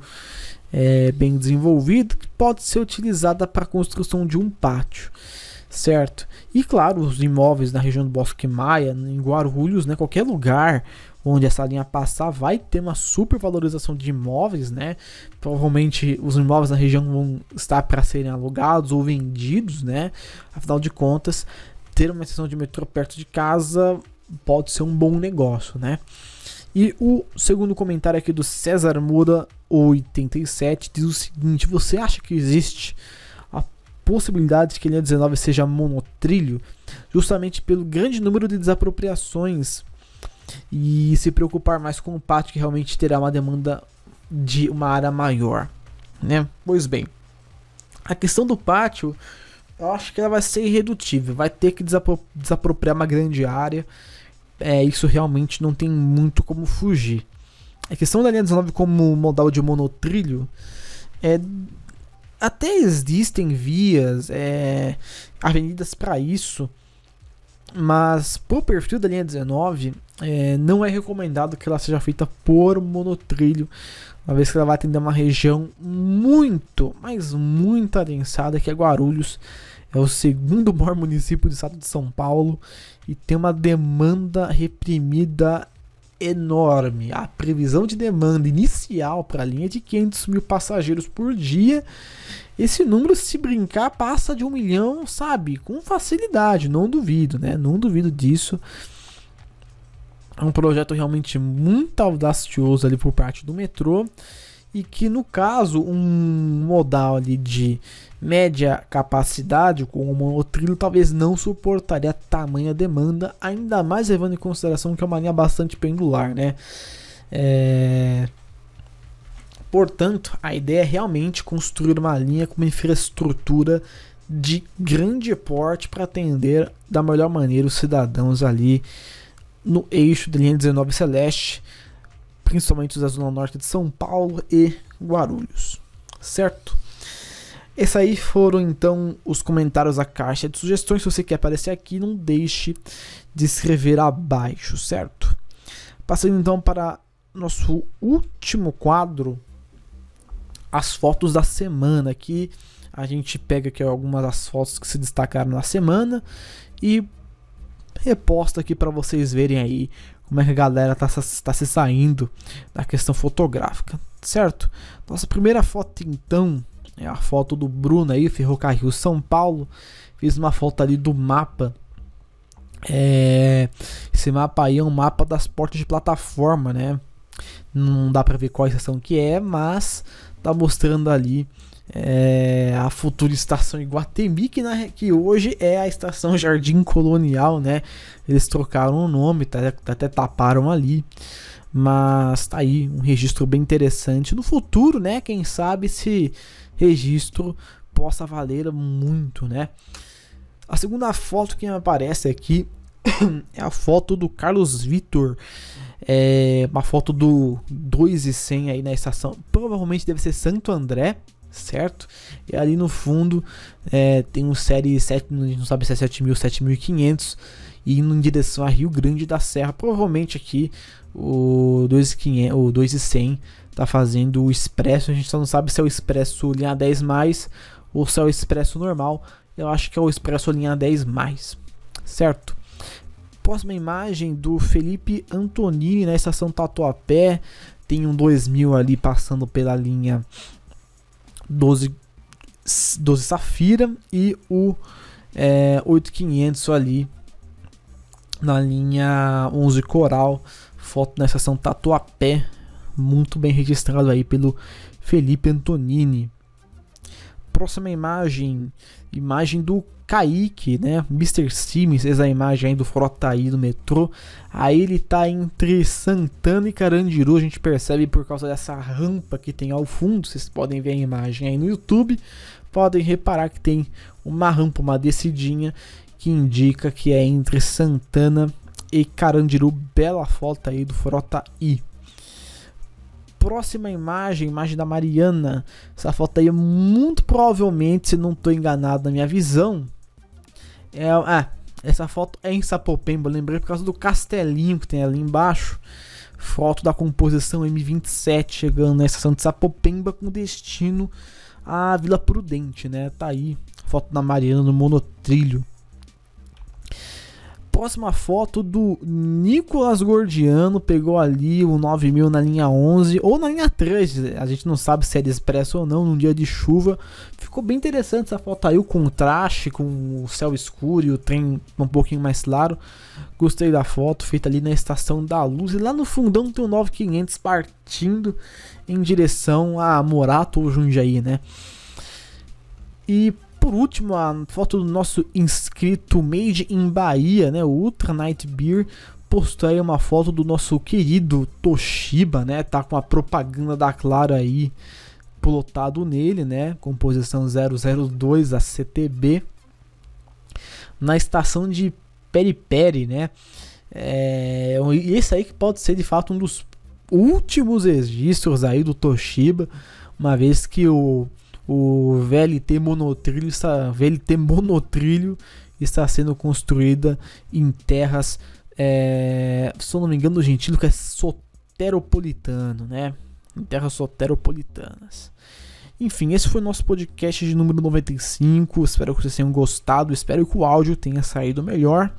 é, 0.71 1.12
bem 1.12 1.38
desenvolvida 1.38 2.15
que 2.15 2.28
pode 2.30 2.63
ser 2.63 2.80
utilizada 2.80 3.45
para 3.45 3.63
a 3.63 3.67
construção 3.67 4.26
de 4.26 4.38
um 4.38 4.50
pátio, 4.50 5.12
certo? 5.69 6.28
E 6.54 6.63
claro, 6.63 7.02
os 7.02 7.21
imóveis 7.21 7.74
na 7.74 7.80
região 7.80 8.06
do 8.06 8.10
Bosque 8.10 8.48
Maia, 8.48 8.91
em 8.91 9.19
Guarulhos, 9.19 9.86
né? 9.86 9.95
Qualquer 9.95 10.24
lugar 10.24 10.84
onde 11.25 11.47
essa 11.47 11.65
linha 11.65 11.83
passar 11.83 12.29
vai 12.29 12.59
ter 12.59 12.79
uma 12.79 12.93
supervalorização 12.93 13.95
de 13.95 14.11
imóveis, 14.11 14.69
né? 14.69 14.95
Provavelmente 15.41 16.19
os 16.21 16.38
imóveis 16.38 16.69
na 16.69 16.75
região 16.77 17.03
vão 17.03 17.41
estar 17.55 17.81
para 17.83 18.03
serem 18.03 18.29
alugados 18.29 18.91
ou 18.91 19.03
vendidos, 19.03 19.81
né? 19.81 20.11
Afinal 20.53 20.79
de 20.79 20.91
contas, 20.91 21.47
ter 21.95 22.11
uma 22.11 22.23
estação 22.23 22.47
de 22.47 22.55
metrô 22.55 22.85
perto 22.85 23.17
de 23.17 23.25
casa 23.25 23.99
pode 24.45 24.71
ser 24.71 24.83
um 24.83 24.95
bom 24.95 25.17
negócio, 25.17 25.79
né? 25.79 25.97
E 26.75 26.93
o 26.99 27.23
segundo 27.35 27.73
comentário 27.73 28.17
aqui 28.17 28.31
do 28.31 28.43
César 28.43 28.99
Moura 28.99 29.47
87 29.67 30.91
diz 30.93 31.05
o 31.05 31.13
seguinte: 31.13 31.65
Você 31.67 31.97
acha 31.97 32.21
que 32.21 32.35
existe 32.35 32.95
a 33.51 33.63
possibilidade 34.03 34.75
de 34.75 34.79
que 34.79 34.88
a 34.88 34.91
linha 34.91 35.01
19 35.01 35.38
seja 35.38 35.65
monotrilho, 35.65 36.61
justamente 37.11 37.61
pelo 37.61 37.83
grande 37.83 38.21
número 38.21 38.47
de 38.47 38.57
desapropriações 38.57 39.83
e 40.71 41.15
se 41.17 41.31
preocupar 41.31 41.79
mais 41.79 41.99
com 41.99 42.15
o 42.15 42.19
pátio 42.19 42.53
que 42.53 42.60
realmente 42.60 42.97
terá 42.97 43.19
uma 43.19 43.31
demanda 43.31 43.84
de 44.29 44.69
uma 44.69 44.88
área 44.88 45.12
maior, 45.12 45.69
né? 46.21 46.47
Pois 46.65 46.86
bem, 46.86 47.08
a 48.03 48.15
questão 48.15 48.45
do 48.45 48.58
pátio 48.58 49.15
eu 49.77 49.91
acho 49.91 50.13
que 50.13 50.21
ela 50.21 50.29
vai 50.29 50.41
ser 50.41 50.65
irredutível. 50.65 51.36
Vai 51.36 51.49
ter 51.49 51.71
que 51.71 51.84
desapro 51.84 52.19
desapropriar 52.34 52.95
uma 52.95 53.05
grande 53.05 53.45
área. 53.45 53.86
É, 54.60 54.84
isso 54.84 55.05
realmente 55.05 55.62
não 55.62 55.73
tem 55.73 55.89
muito 55.89 56.43
como 56.43 56.65
fugir. 56.65 57.25
A 57.89 57.95
questão 57.95 58.23
da 58.23 58.31
linha 58.31 58.43
19 58.43 58.71
como 58.71 59.15
modal 59.15 59.51
de 59.51 59.62
monotrilho 59.62 60.47
é 61.21 61.39
até 62.39 62.77
existem 62.77 63.49
vias, 63.49 64.29
é, 64.29 64.97
avenidas 65.41 65.93
para 65.93 66.19
isso, 66.19 66.69
mas 67.73 68.38
por 68.38 68.62
perfil 68.62 68.99
da 68.99 69.08
linha 69.08 69.23
19 69.23 69.93
é, 70.21 70.58
não 70.58 70.84
é 70.86 70.89
recomendado 70.89 71.58
que 71.58 71.67
ela 71.67 71.80
seja 71.80 71.99
feita 71.99 72.28
por 72.43 72.80
monotrilho, 72.82 73.69
uma 74.28 74.36
vez 74.36 74.51
que 74.51 74.58
ela 74.58 74.65
vai 74.65 74.75
atender 74.75 74.97
uma 74.97 75.12
região 75.12 75.69
muito, 75.80 76.95
mas 77.01 77.34
muito 77.34 77.99
adensada, 77.99 78.60
que 78.60 78.69
é 78.69 78.73
Guarulhos. 78.73 79.39
É 79.93 79.99
o 79.99 80.08
segundo 80.08 80.73
maior 80.75 80.95
município 80.95 81.49
do 81.49 81.54
estado 81.54 81.78
de 81.78 81.86
São 81.86 82.10
Paulo 82.10 82.60
e 83.08 83.13
tem 83.13 83.38
uma 83.38 83.54
demanda 83.54 84.47
reprimida 84.47 85.67
enorme. 86.19 87.12
A 87.12 87.28
previsão 87.28 87.86
de 87.86 87.95
demanda 87.95 88.47
inicial 88.47 89.23
para 89.23 89.43
a 89.43 89.45
linha 89.45 89.65
é 89.65 89.69
de 89.69 89.80
500 89.80 90.28
mil 90.28 90.41
passageiros 90.41 91.08
por 91.08 91.36
dia. 91.36 91.84
Esse 92.58 92.84
número, 92.84 93.15
se 93.15 93.38
brincar, 93.38 93.91
passa 93.91 94.36
de 94.36 94.43
um 94.43 94.49
milhão, 94.49 95.06
sabe? 95.06 95.58
Com 95.58 95.82
facilidade, 95.82 96.69
não 96.69 96.89
duvido, 96.89 97.38
né? 97.38 97.58
Não 97.58 97.78
duvido 97.78 98.10
disso. 98.10 98.60
É 100.38 100.43
um 100.43 100.52
projeto 100.52 100.93
realmente 100.93 101.39
muito 101.39 102.00
audacioso 102.02 102.86
ali 102.86 102.98
por 102.98 103.12
parte 103.12 103.45
do 103.45 103.54
metrô 103.54 104.06
e 104.74 104.84
que 104.84 105.08
no 105.08 105.24
caso 105.24 105.82
um 105.82 105.95
modal 106.65 107.15
ali 107.15 107.38
de 107.38 107.80
média 108.21 108.84
capacidade 108.89 109.86
com 109.86 110.12
o 110.12 110.13
monotrilho 110.13 110.76
talvez 110.76 111.13
não 111.13 111.38
suportaria 111.38 112.12
tamanha 112.12 112.74
demanda, 112.74 113.34
ainda 113.39 113.82
mais 113.82 114.10
levando 114.10 114.34
em 114.34 114.38
consideração 114.38 114.93
que 114.93 115.02
é 115.04 115.08
uma 115.08 115.19
linha 115.19 115.32
bastante 115.32 115.78
pendular, 115.78 116.36
né? 116.36 116.56
É... 117.32 118.28
Portanto, 119.71 120.38
a 120.43 120.54
ideia 120.54 120.82
é 120.82 120.84
realmente 120.84 121.43
construir 121.43 121.98
uma 121.98 122.17
linha 122.17 122.45
com 122.45 122.58
uma 122.58 122.67
infraestrutura 122.67 123.82
de 124.28 124.63
grande 124.78 125.34
porte 125.36 125.88
para 125.88 126.04
atender 126.04 126.71
da 126.89 127.02
melhor 127.02 127.30
maneira 127.30 127.67
os 127.67 127.76
cidadãos 127.76 128.43
ali 128.43 128.82
no 129.65 129.88
eixo 129.89 130.30
da 130.30 130.38
linha 130.38 130.56
19 130.56 130.93
Celeste, 130.93 131.63
principalmente 132.43 132.99
da 132.99 133.08
zona 133.08 133.32
norte 133.32 133.58
de 133.58 133.65
São 133.65 133.89
Paulo 133.89 134.43
e 134.51 134.78
Guarulhos, 135.01 135.82
certo? 136.21 136.78
Esses 137.75 137.95
aí 137.95 138.15
foram 138.15 138.62
então 138.62 139.17
os 139.25 139.41
comentários 139.41 139.97
da 139.97 140.06
caixa 140.06 140.47
de 140.47 140.58
sugestões. 140.58 141.01
Se 141.01 141.12
você 141.12 141.23
quer 141.23 141.36
aparecer 141.36 141.71
aqui, 141.71 141.99
não 141.99 142.15
deixe 142.15 142.73
de 143.34 143.43
escrever 143.43 143.99
abaixo, 143.99 144.78
certo? 144.78 145.36
Passando 146.08 146.39
então 146.39 146.62
para 146.62 146.99
nosso 147.34 147.84
último 147.99 148.71
quadro, 148.71 149.38
as 150.71 150.95
fotos 150.95 151.34
da 151.34 151.43
semana. 151.43 152.12
Aqui 152.12 152.49
a 152.93 153.06
gente 153.06 153.38
pega 153.38 153.67
aqui 153.67 153.84
algumas 153.84 154.21
das 154.21 154.47
fotos 154.47 154.80
que 154.80 154.88
se 154.88 154.97
destacaram 154.97 155.51
na 155.51 155.62
semana 155.62 156.23
e 156.82 157.04
reposta 158.01 158.62
aqui 158.62 158.75
para 158.75 158.89
vocês 158.89 159.34
verem 159.34 159.60
aí 159.60 159.89
como 160.23 160.41
é 160.41 160.45
que 160.45 160.51
a 160.51 160.55
galera 160.55 160.95
tá, 160.95 161.08
tá 161.08 161.53
se 161.53 161.65
saindo 161.65 162.29
da 162.73 162.84
questão 162.84 163.13
fotográfica, 163.13 163.99
certo? 164.21 164.69
Nossa 165.08 165.27
primeira 165.27 165.62
foto 165.62 166.03
então 166.05 166.63
é 166.97 167.05
a 167.05 167.15
foto 167.15 167.55
do 167.55 167.67
Bruno 167.67 168.13
aí, 168.13 168.29
Ferrocarril 168.29 168.91
São 168.91 169.21
Paulo. 169.21 169.67
Fiz 170.17 170.38
uma 170.38 170.51
foto 170.51 170.81
ali 170.81 170.95
do 170.95 171.13
mapa. 171.13 171.73
É, 172.89 173.69
esse 174.13 174.31
mapa 174.31 174.65
aí 174.65 174.77
é 174.77 174.84
um 174.84 174.89
mapa 174.89 175.25
das 175.25 175.45
portas 175.45 175.77
de 175.77 175.86
plataforma, 175.86 176.71
né? 176.71 176.99
Não 177.73 178.12
dá 178.12 178.23
para 178.23 178.38
ver 178.38 178.49
qual 178.49 178.67
estação 178.67 178.99
que 178.99 179.19
é, 179.19 179.39
mas 179.39 180.03
tá 180.41 180.53
mostrando 180.53 181.10
ali 181.10 181.47
é, 181.93 182.76
a 182.78 182.89
futura 182.89 183.34
estação 183.34 183.80
Iguatemi, 183.80 184.50
que, 184.50 184.62
na, 184.62 184.88
que 184.88 185.12
hoje 185.12 185.56
é 185.60 185.78
a 185.78 185.88
estação 185.88 186.38
Jardim 186.38 186.84
Colonial, 186.84 187.60
né? 187.60 187.82
Eles 188.28 188.48
trocaram 188.48 189.06
o 189.06 189.08
nome, 189.08 189.45
tá, 189.45 189.60
até 189.86 190.08
taparam 190.08 190.69
ali. 190.71 191.06
Mas 191.71 192.48
tá 192.48 192.60
aí 192.60 192.89
um 192.89 193.02
registro 193.02 193.45
bem 193.45 193.62
interessante. 193.62 194.34
No 194.34 194.41
futuro, 194.41 195.00
né? 195.00 195.19
Quem 195.19 195.43
sabe 195.43 195.89
se 195.89 196.32
registro 196.76 197.56
possa 197.93 198.26
valer 198.26 198.71
muito, 198.71 199.45
né? 199.45 199.69
A 200.67 200.78
segunda 200.78 201.12
foto 201.13 201.58
que 201.58 201.67
aparece 201.67 202.30
aqui 202.30 202.67
é 203.54 203.62
a 203.62 203.69
foto 203.69 204.15
do 204.15 204.28
Carlos 204.28 204.84
Vitor. 204.84 205.38
É 206.08 206.67
uma 206.71 206.82
foto 206.82 207.13
do 207.13 207.60
2 207.69 208.26
e 208.26 208.34
100 208.34 208.71
aí 208.71 208.82
na 208.82 208.93
estação. 208.93 209.38
Provavelmente 209.52 210.06
deve 210.06 210.21
ser 210.21 210.34
Santo 210.34 210.71
André, 210.71 211.17
certo? 211.58 212.08
E 212.52 212.56
ali 212.56 212.76
no 212.76 212.88
fundo 212.88 213.44
é, 213.91 214.24
tem 214.24 214.46
um 214.46 214.56
série 214.56 215.00
7, 215.00 215.28
não 215.32 215.65
sabe 215.65 215.86
se 215.86 215.94
é 215.94 215.96
7000, 215.96 216.36
7500 216.36 217.38
indo 217.86 218.15
em 218.15 218.20
direção 218.20 218.65
a 218.65 218.70
Rio 218.70 218.89
Grande 218.89 219.26
da 219.26 219.39
Serra. 219.39 219.72
Provavelmente 219.72 220.38
aqui 220.38 220.72
o 221.13 221.86
2500, 221.89 222.58
o 222.58 222.72
2 222.72 222.94
e 222.94 223.00
100 223.00 223.39
tá 223.76 223.86
fazendo 223.86 224.44
o 224.44 224.52
expresso. 224.52 225.12
A 225.12 225.13
gente 225.13 225.30
só 225.30 225.38
não 225.38 225.46
sabe 225.46 225.72
se 225.72 225.80
é 225.80 225.84
o 225.84 225.88
expresso 225.88 226.52
linha 226.52 226.76
10 226.76 227.02
mais 227.02 227.50
ou 227.94 228.06
se 228.06 228.20
é 228.20 228.24
o 228.24 228.30
expresso 228.30 228.80
normal. 228.80 229.24
Eu 229.58 229.68
acho 229.68 229.91
que 229.91 230.00
é 230.00 230.02
o 230.02 230.10
expresso 230.10 230.52
linha 230.52 230.76
10 230.76 231.06
mais, 231.06 231.58
certo? 232.04 232.56
Próxima 233.41 233.74
imagem 233.74 234.34
do 234.34 234.58
Felipe 234.58 235.24
Antonini 235.32 236.06
na 236.06 236.15
estação 236.15 236.50
Tatuapé. 236.50 237.39
Tem 237.88 238.08
um 238.08 238.15
2000 238.15 238.76
ali 238.76 238.98
passando 238.98 239.46
pela 239.46 239.76
linha 239.76 240.26
12, 241.49 241.93
12 242.99 243.23
Safira 243.23 243.91
e 244.12 244.38
o 244.49 244.75
é, 245.34 245.81
8500 245.86 246.69
ali 246.69 247.08
na 248.41 248.60
linha 248.60 249.49
11 249.53 249.81
Coral 249.84 250.41
foto 250.86 251.17
na 251.17 251.25
estação 251.25 251.58
Tatuapé, 251.58 252.45
muito 252.95 253.39
bem 253.39 253.51
registrado 253.51 254.10
aí 254.10 254.23
pelo 254.23 254.55
Felipe 255.01 255.49
Antonini. 255.49 256.29
Próxima 257.56 257.89
imagem, 257.89 258.70
imagem 259.13 259.62
do 259.62 259.82
Kaique, 260.06 260.78
né? 260.78 261.06
Mr. 261.10 261.50
Sims, 261.50 262.06
essa 262.06 262.28
imagem 262.28 262.72
aí 262.72 262.76
do 262.76 262.84
Frota 262.84 263.30
aí 263.30 263.50
do 263.50 263.58
metrô. 263.58 264.12
Aí 264.52 264.82
ele 264.82 265.00
tá 265.00 265.30
entre 265.30 265.86
Santana 265.86 266.68
e 266.68 266.74
Carandiru, 266.74 267.38
a 267.38 267.39
gente 267.39 267.58
percebe 267.58 268.08
por 268.08 268.26
causa 268.26 268.46
dessa 268.46 268.76
rampa 268.76 269.38
que 269.38 269.54
tem 269.54 269.72
ao 269.72 269.86
fundo. 269.86 270.28
Vocês 270.28 270.50
podem 270.50 270.82
ver 270.82 270.91
a 270.91 270.96
imagem 270.96 271.48
aí 271.48 271.58
no 271.58 271.65
YouTube. 271.65 272.20
Podem 272.74 273.02
reparar 273.02 273.48
que 273.48 273.62
tem 273.62 273.88
uma 274.26 274.50
rampa, 274.50 274.82
uma 274.82 275.00
descidinha 275.00 275.74
que 276.18 276.30
indica 276.30 276.91
que 276.91 277.13
é 277.13 277.24
entre 277.24 277.62
Santana 277.62 278.54
e 278.91 279.06
Carandiru. 279.06 279.72
Bela 279.96 280.26
foto 280.26 280.70
aí 280.70 280.84
do 280.84 280.94
Frota 280.94 281.41
I 281.62 281.82
próxima 283.45 283.91
imagem, 283.91 284.47
imagem 284.47 284.75
da 284.75 284.84
Mariana. 284.84 285.63
Essa 285.95 286.12
foto 286.12 286.39
aí, 286.39 286.49
muito 286.49 287.23
provavelmente, 287.23 288.10
se 288.10 288.17
não 288.17 288.31
estou 288.31 288.51
enganado 288.51 289.03
na 289.03 289.12
minha 289.12 289.27
visão, 289.27 289.86
é, 290.91 291.12
ah, 291.12 291.47
essa 291.84 292.08
foto 292.08 292.39
é 292.41 292.51
em 292.51 292.63
Sapopemba, 292.63 293.29
lembrei 293.29 293.60
por 293.60 293.67
causa 293.67 293.84
do 293.84 293.93
castelinho 293.93 294.79
que 294.79 294.88
tem 294.88 295.03
ali 295.03 295.19
embaixo. 295.19 295.79
Foto 296.39 296.84
da 296.84 296.91
composição 296.91 297.62
M27 297.62 298.51
chegando 298.51 298.95
na 298.95 299.05
estação 299.05 299.31
de 299.31 299.43
Sapopemba 299.43 300.12
com 300.12 300.31
destino 300.31 301.10
à 301.63 301.95
Vila 301.97 302.17
Prudente, 302.17 302.89
né? 302.89 303.12
Tá 303.12 303.27
aí, 303.27 303.55
foto 303.86 304.12
da 304.12 304.23
Mariana 304.23 304.63
no 304.63 304.73
monotrilho 304.73 305.63
próxima 307.75 308.13
foto 308.13 308.63
do 308.63 308.97
Nicolas 309.03 310.01
Gordiano 310.01 310.79
pegou 310.79 311.19
ali 311.19 311.61
o 311.65 311.77
9000 311.77 312.29
na 312.29 312.39
linha 312.39 312.69
11 312.69 313.19
ou 313.21 313.38
na 313.38 313.49
linha 313.49 313.69
3, 313.69 314.38
a 314.38 314.45
gente 314.45 314.65
não 314.65 314.77
sabe 314.77 315.05
se 315.05 315.17
é 315.17 315.21
de 315.21 315.29
expresso 315.29 315.79
ou 315.79 315.85
não, 315.85 316.05
num 316.05 316.17
dia 316.17 316.33
de 316.33 316.45
chuva. 316.45 316.97
Ficou 317.38 317.61
bem 317.61 317.75
interessante 317.75 318.27
essa 318.27 318.39
foto 318.39 318.69
aí, 318.69 318.77
o 318.77 318.83
contraste 318.83 319.69
com 319.69 320.23
o 320.23 320.27
céu 320.29 320.53
escuro 320.53 321.05
e 321.05 321.11
o 321.11 321.17
trem 321.17 321.59
um 321.77 321.88
pouquinho 321.88 322.21
mais 322.21 322.43
claro. 322.43 322.77
Gostei 323.38 323.69
da 323.69 323.83
foto, 323.83 324.25
feita 324.25 324.47
ali 324.47 324.61
na 324.61 324.71
estação 324.71 325.25
da 325.25 325.43
luz. 325.43 325.73
E 325.73 325.77
lá 325.77 325.91
no 325.91 326.05
fundão 326.05 326.49
tem 326.49 326.63
o 326.63 326.69
9500 326.69 327.38
partindo 327.38 328.38
em 328.88 329.01
direção 329.01 329.81
a 329.81 330.01
Morato 330.01 330.61
ou 330.61 330.71
Jundiaí, 330.71 331.19
né? 331.19 331.41
E 333.05 333.33
por 333.65 333.73
último, 333.73 334.13
a 334.13 334.45
foto 334.47 334.78
do 334.78 334.86
nosso 334.86 335.25
inscrito 335.34 336.21
Made 336.21 336.67
in 336.69 336.88
Bahia, 336.88 337.49
né? 337.49 337.63
O 337.63 337.69
Ultra 337.69 338.13
Night 338.13 338.45
Beer 338.45 338.86
postou 339.28 339.67
aí 339.67 339.82
uma 339.82 339.97
foto 339.97 340.32
do 340.32 340.43
nosso 340.43 340.80
querido 340.80 341.47
Toshiba, 341.63 342.45
né? 342.45 342.62
Tá 342.62 342.84
com 342.84 342.95
a 342.95 343.01
propaganda 343.01 343.75
da 343.75 343.91
Claro 343.91 344.36
aí 344.36 344.71
plotado 345.41 346.06
nele, 346.06 346.45
né? 346.45 346.78
Composição 346.80 347.47
002 347.47 348.54
a 348.54 348.60
CTB 348.60 349.41
na 351.01 351.17
estação 351.17 351.67
de 351.67 351.91
Periperi, 352.32 353.08
né? 353.08 353.32
É, 353.91 354.78
esse 355.08 355.34
aí 355.34 355.43
que 355.43 355.54
pode 355.54 355.80
ser 355.80 355.95
de 355.95 356.04
fato 356.04 356.36
um 356.36 356.38
dos 356.38 356.63
últimos 357.12 357.86
registros 357.86 358.63
aí 358.63 358.84
do 358.84 358.93
Toshiba, 358.93 359.67
uma 360.19 360.38
vez 360.38 360.67
que 360.67 360.88
o 360.88 361.28
o 361.67 362.19
VLT 362.19 362.80
monotrilho 362.80 363.47
está, 363.47 363.89
VLT 363.91 364.38
monotrilho 364.38 365.38
está 365.80 366.08
sendo 366.08 366.36
construída 366.36 367.17
em 367.51 367.71
terras, 367.71 368.39
é, 368.78 369.73
se 369.80 369.95
eu 369.95 370.01
não 370.01 370.08
me 370.08 370.15
engano, 370.15 370.36
do 370.36 370.43
Gentilo, 370.43 370.78
que 370.78 370.86
é 370.86 370.91
soteropolitano, 370.91 372.86
né? 372.88 373.13
Em 373.58 373.63
terras 373.63 373.93
soteropolitanas. 373.93 375.32
Enfim, 375.99 376.34
esse 376.34 376.49
foi 376.49 376.60
o 376.60 376.63
nosso 376.63 376.84
podcast 376.84 377.45
de 377.45 377.56
número 377.56 377.82
95. 377.82 378.84
Espero 378.84 379.15
que 379.15 379.21
vocês 379.21 379.36
tenham 379.36 379.51
gostado. 379.51 380.13
Espero 380.13 380.45
que 380.45 380.58
o 380.58 380.65
áudio 380.65 380.95
tenha 380.95 381.23
saído 381.23 381.63
melhor. 381.63 382.13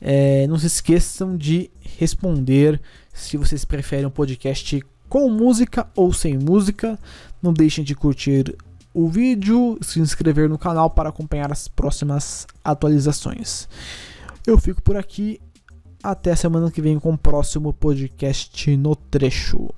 É, 0.00 0.46
não 0.46 0.58
se 0.58 0.66
esqueçam 0.66 1.36
de 1.36 1.70
responder 1.98 2.80
se 3.12 3.36
vocês 3.36 3.64
preferem 3.64 4.06
um 4.06 4.10
podcast 4.10 4.82
com 5.08 5.28
música 5.30 5.88
ou 5.94 6.12
sem 6.12 6.38
música. 6.38 6.98
Não 7.42 7.52
deixem 7.52 7.84
de 7.84 7.94
curtir 7.94 8.56
o 8.92 9.08
vídeo, 9.08 9.78
se 9.82 10.00
inscrever 10.00 10.48
no 10.48 10.56
canal 10.56 10.88
para 10.88 11.10
acompanhar 11.10 11.52
as 11.52 11.68
próximas 11.68 12.46
atualizações. 12.64 13.68
Eu 14.46 14.58
fico 14.58 14.82
por 14.82 14.96
aqui. 14.96 15.40
Até 16.02 16.36
semana 16.36 16.70
que 16.70 16.80
vem 16.80 16.98
com 16.98 17.12
o 17.12 17.18
próximo 17.18 17.72
podcast 17.72 18.76
no 18.76 18.94
trecho. 18.94 19.68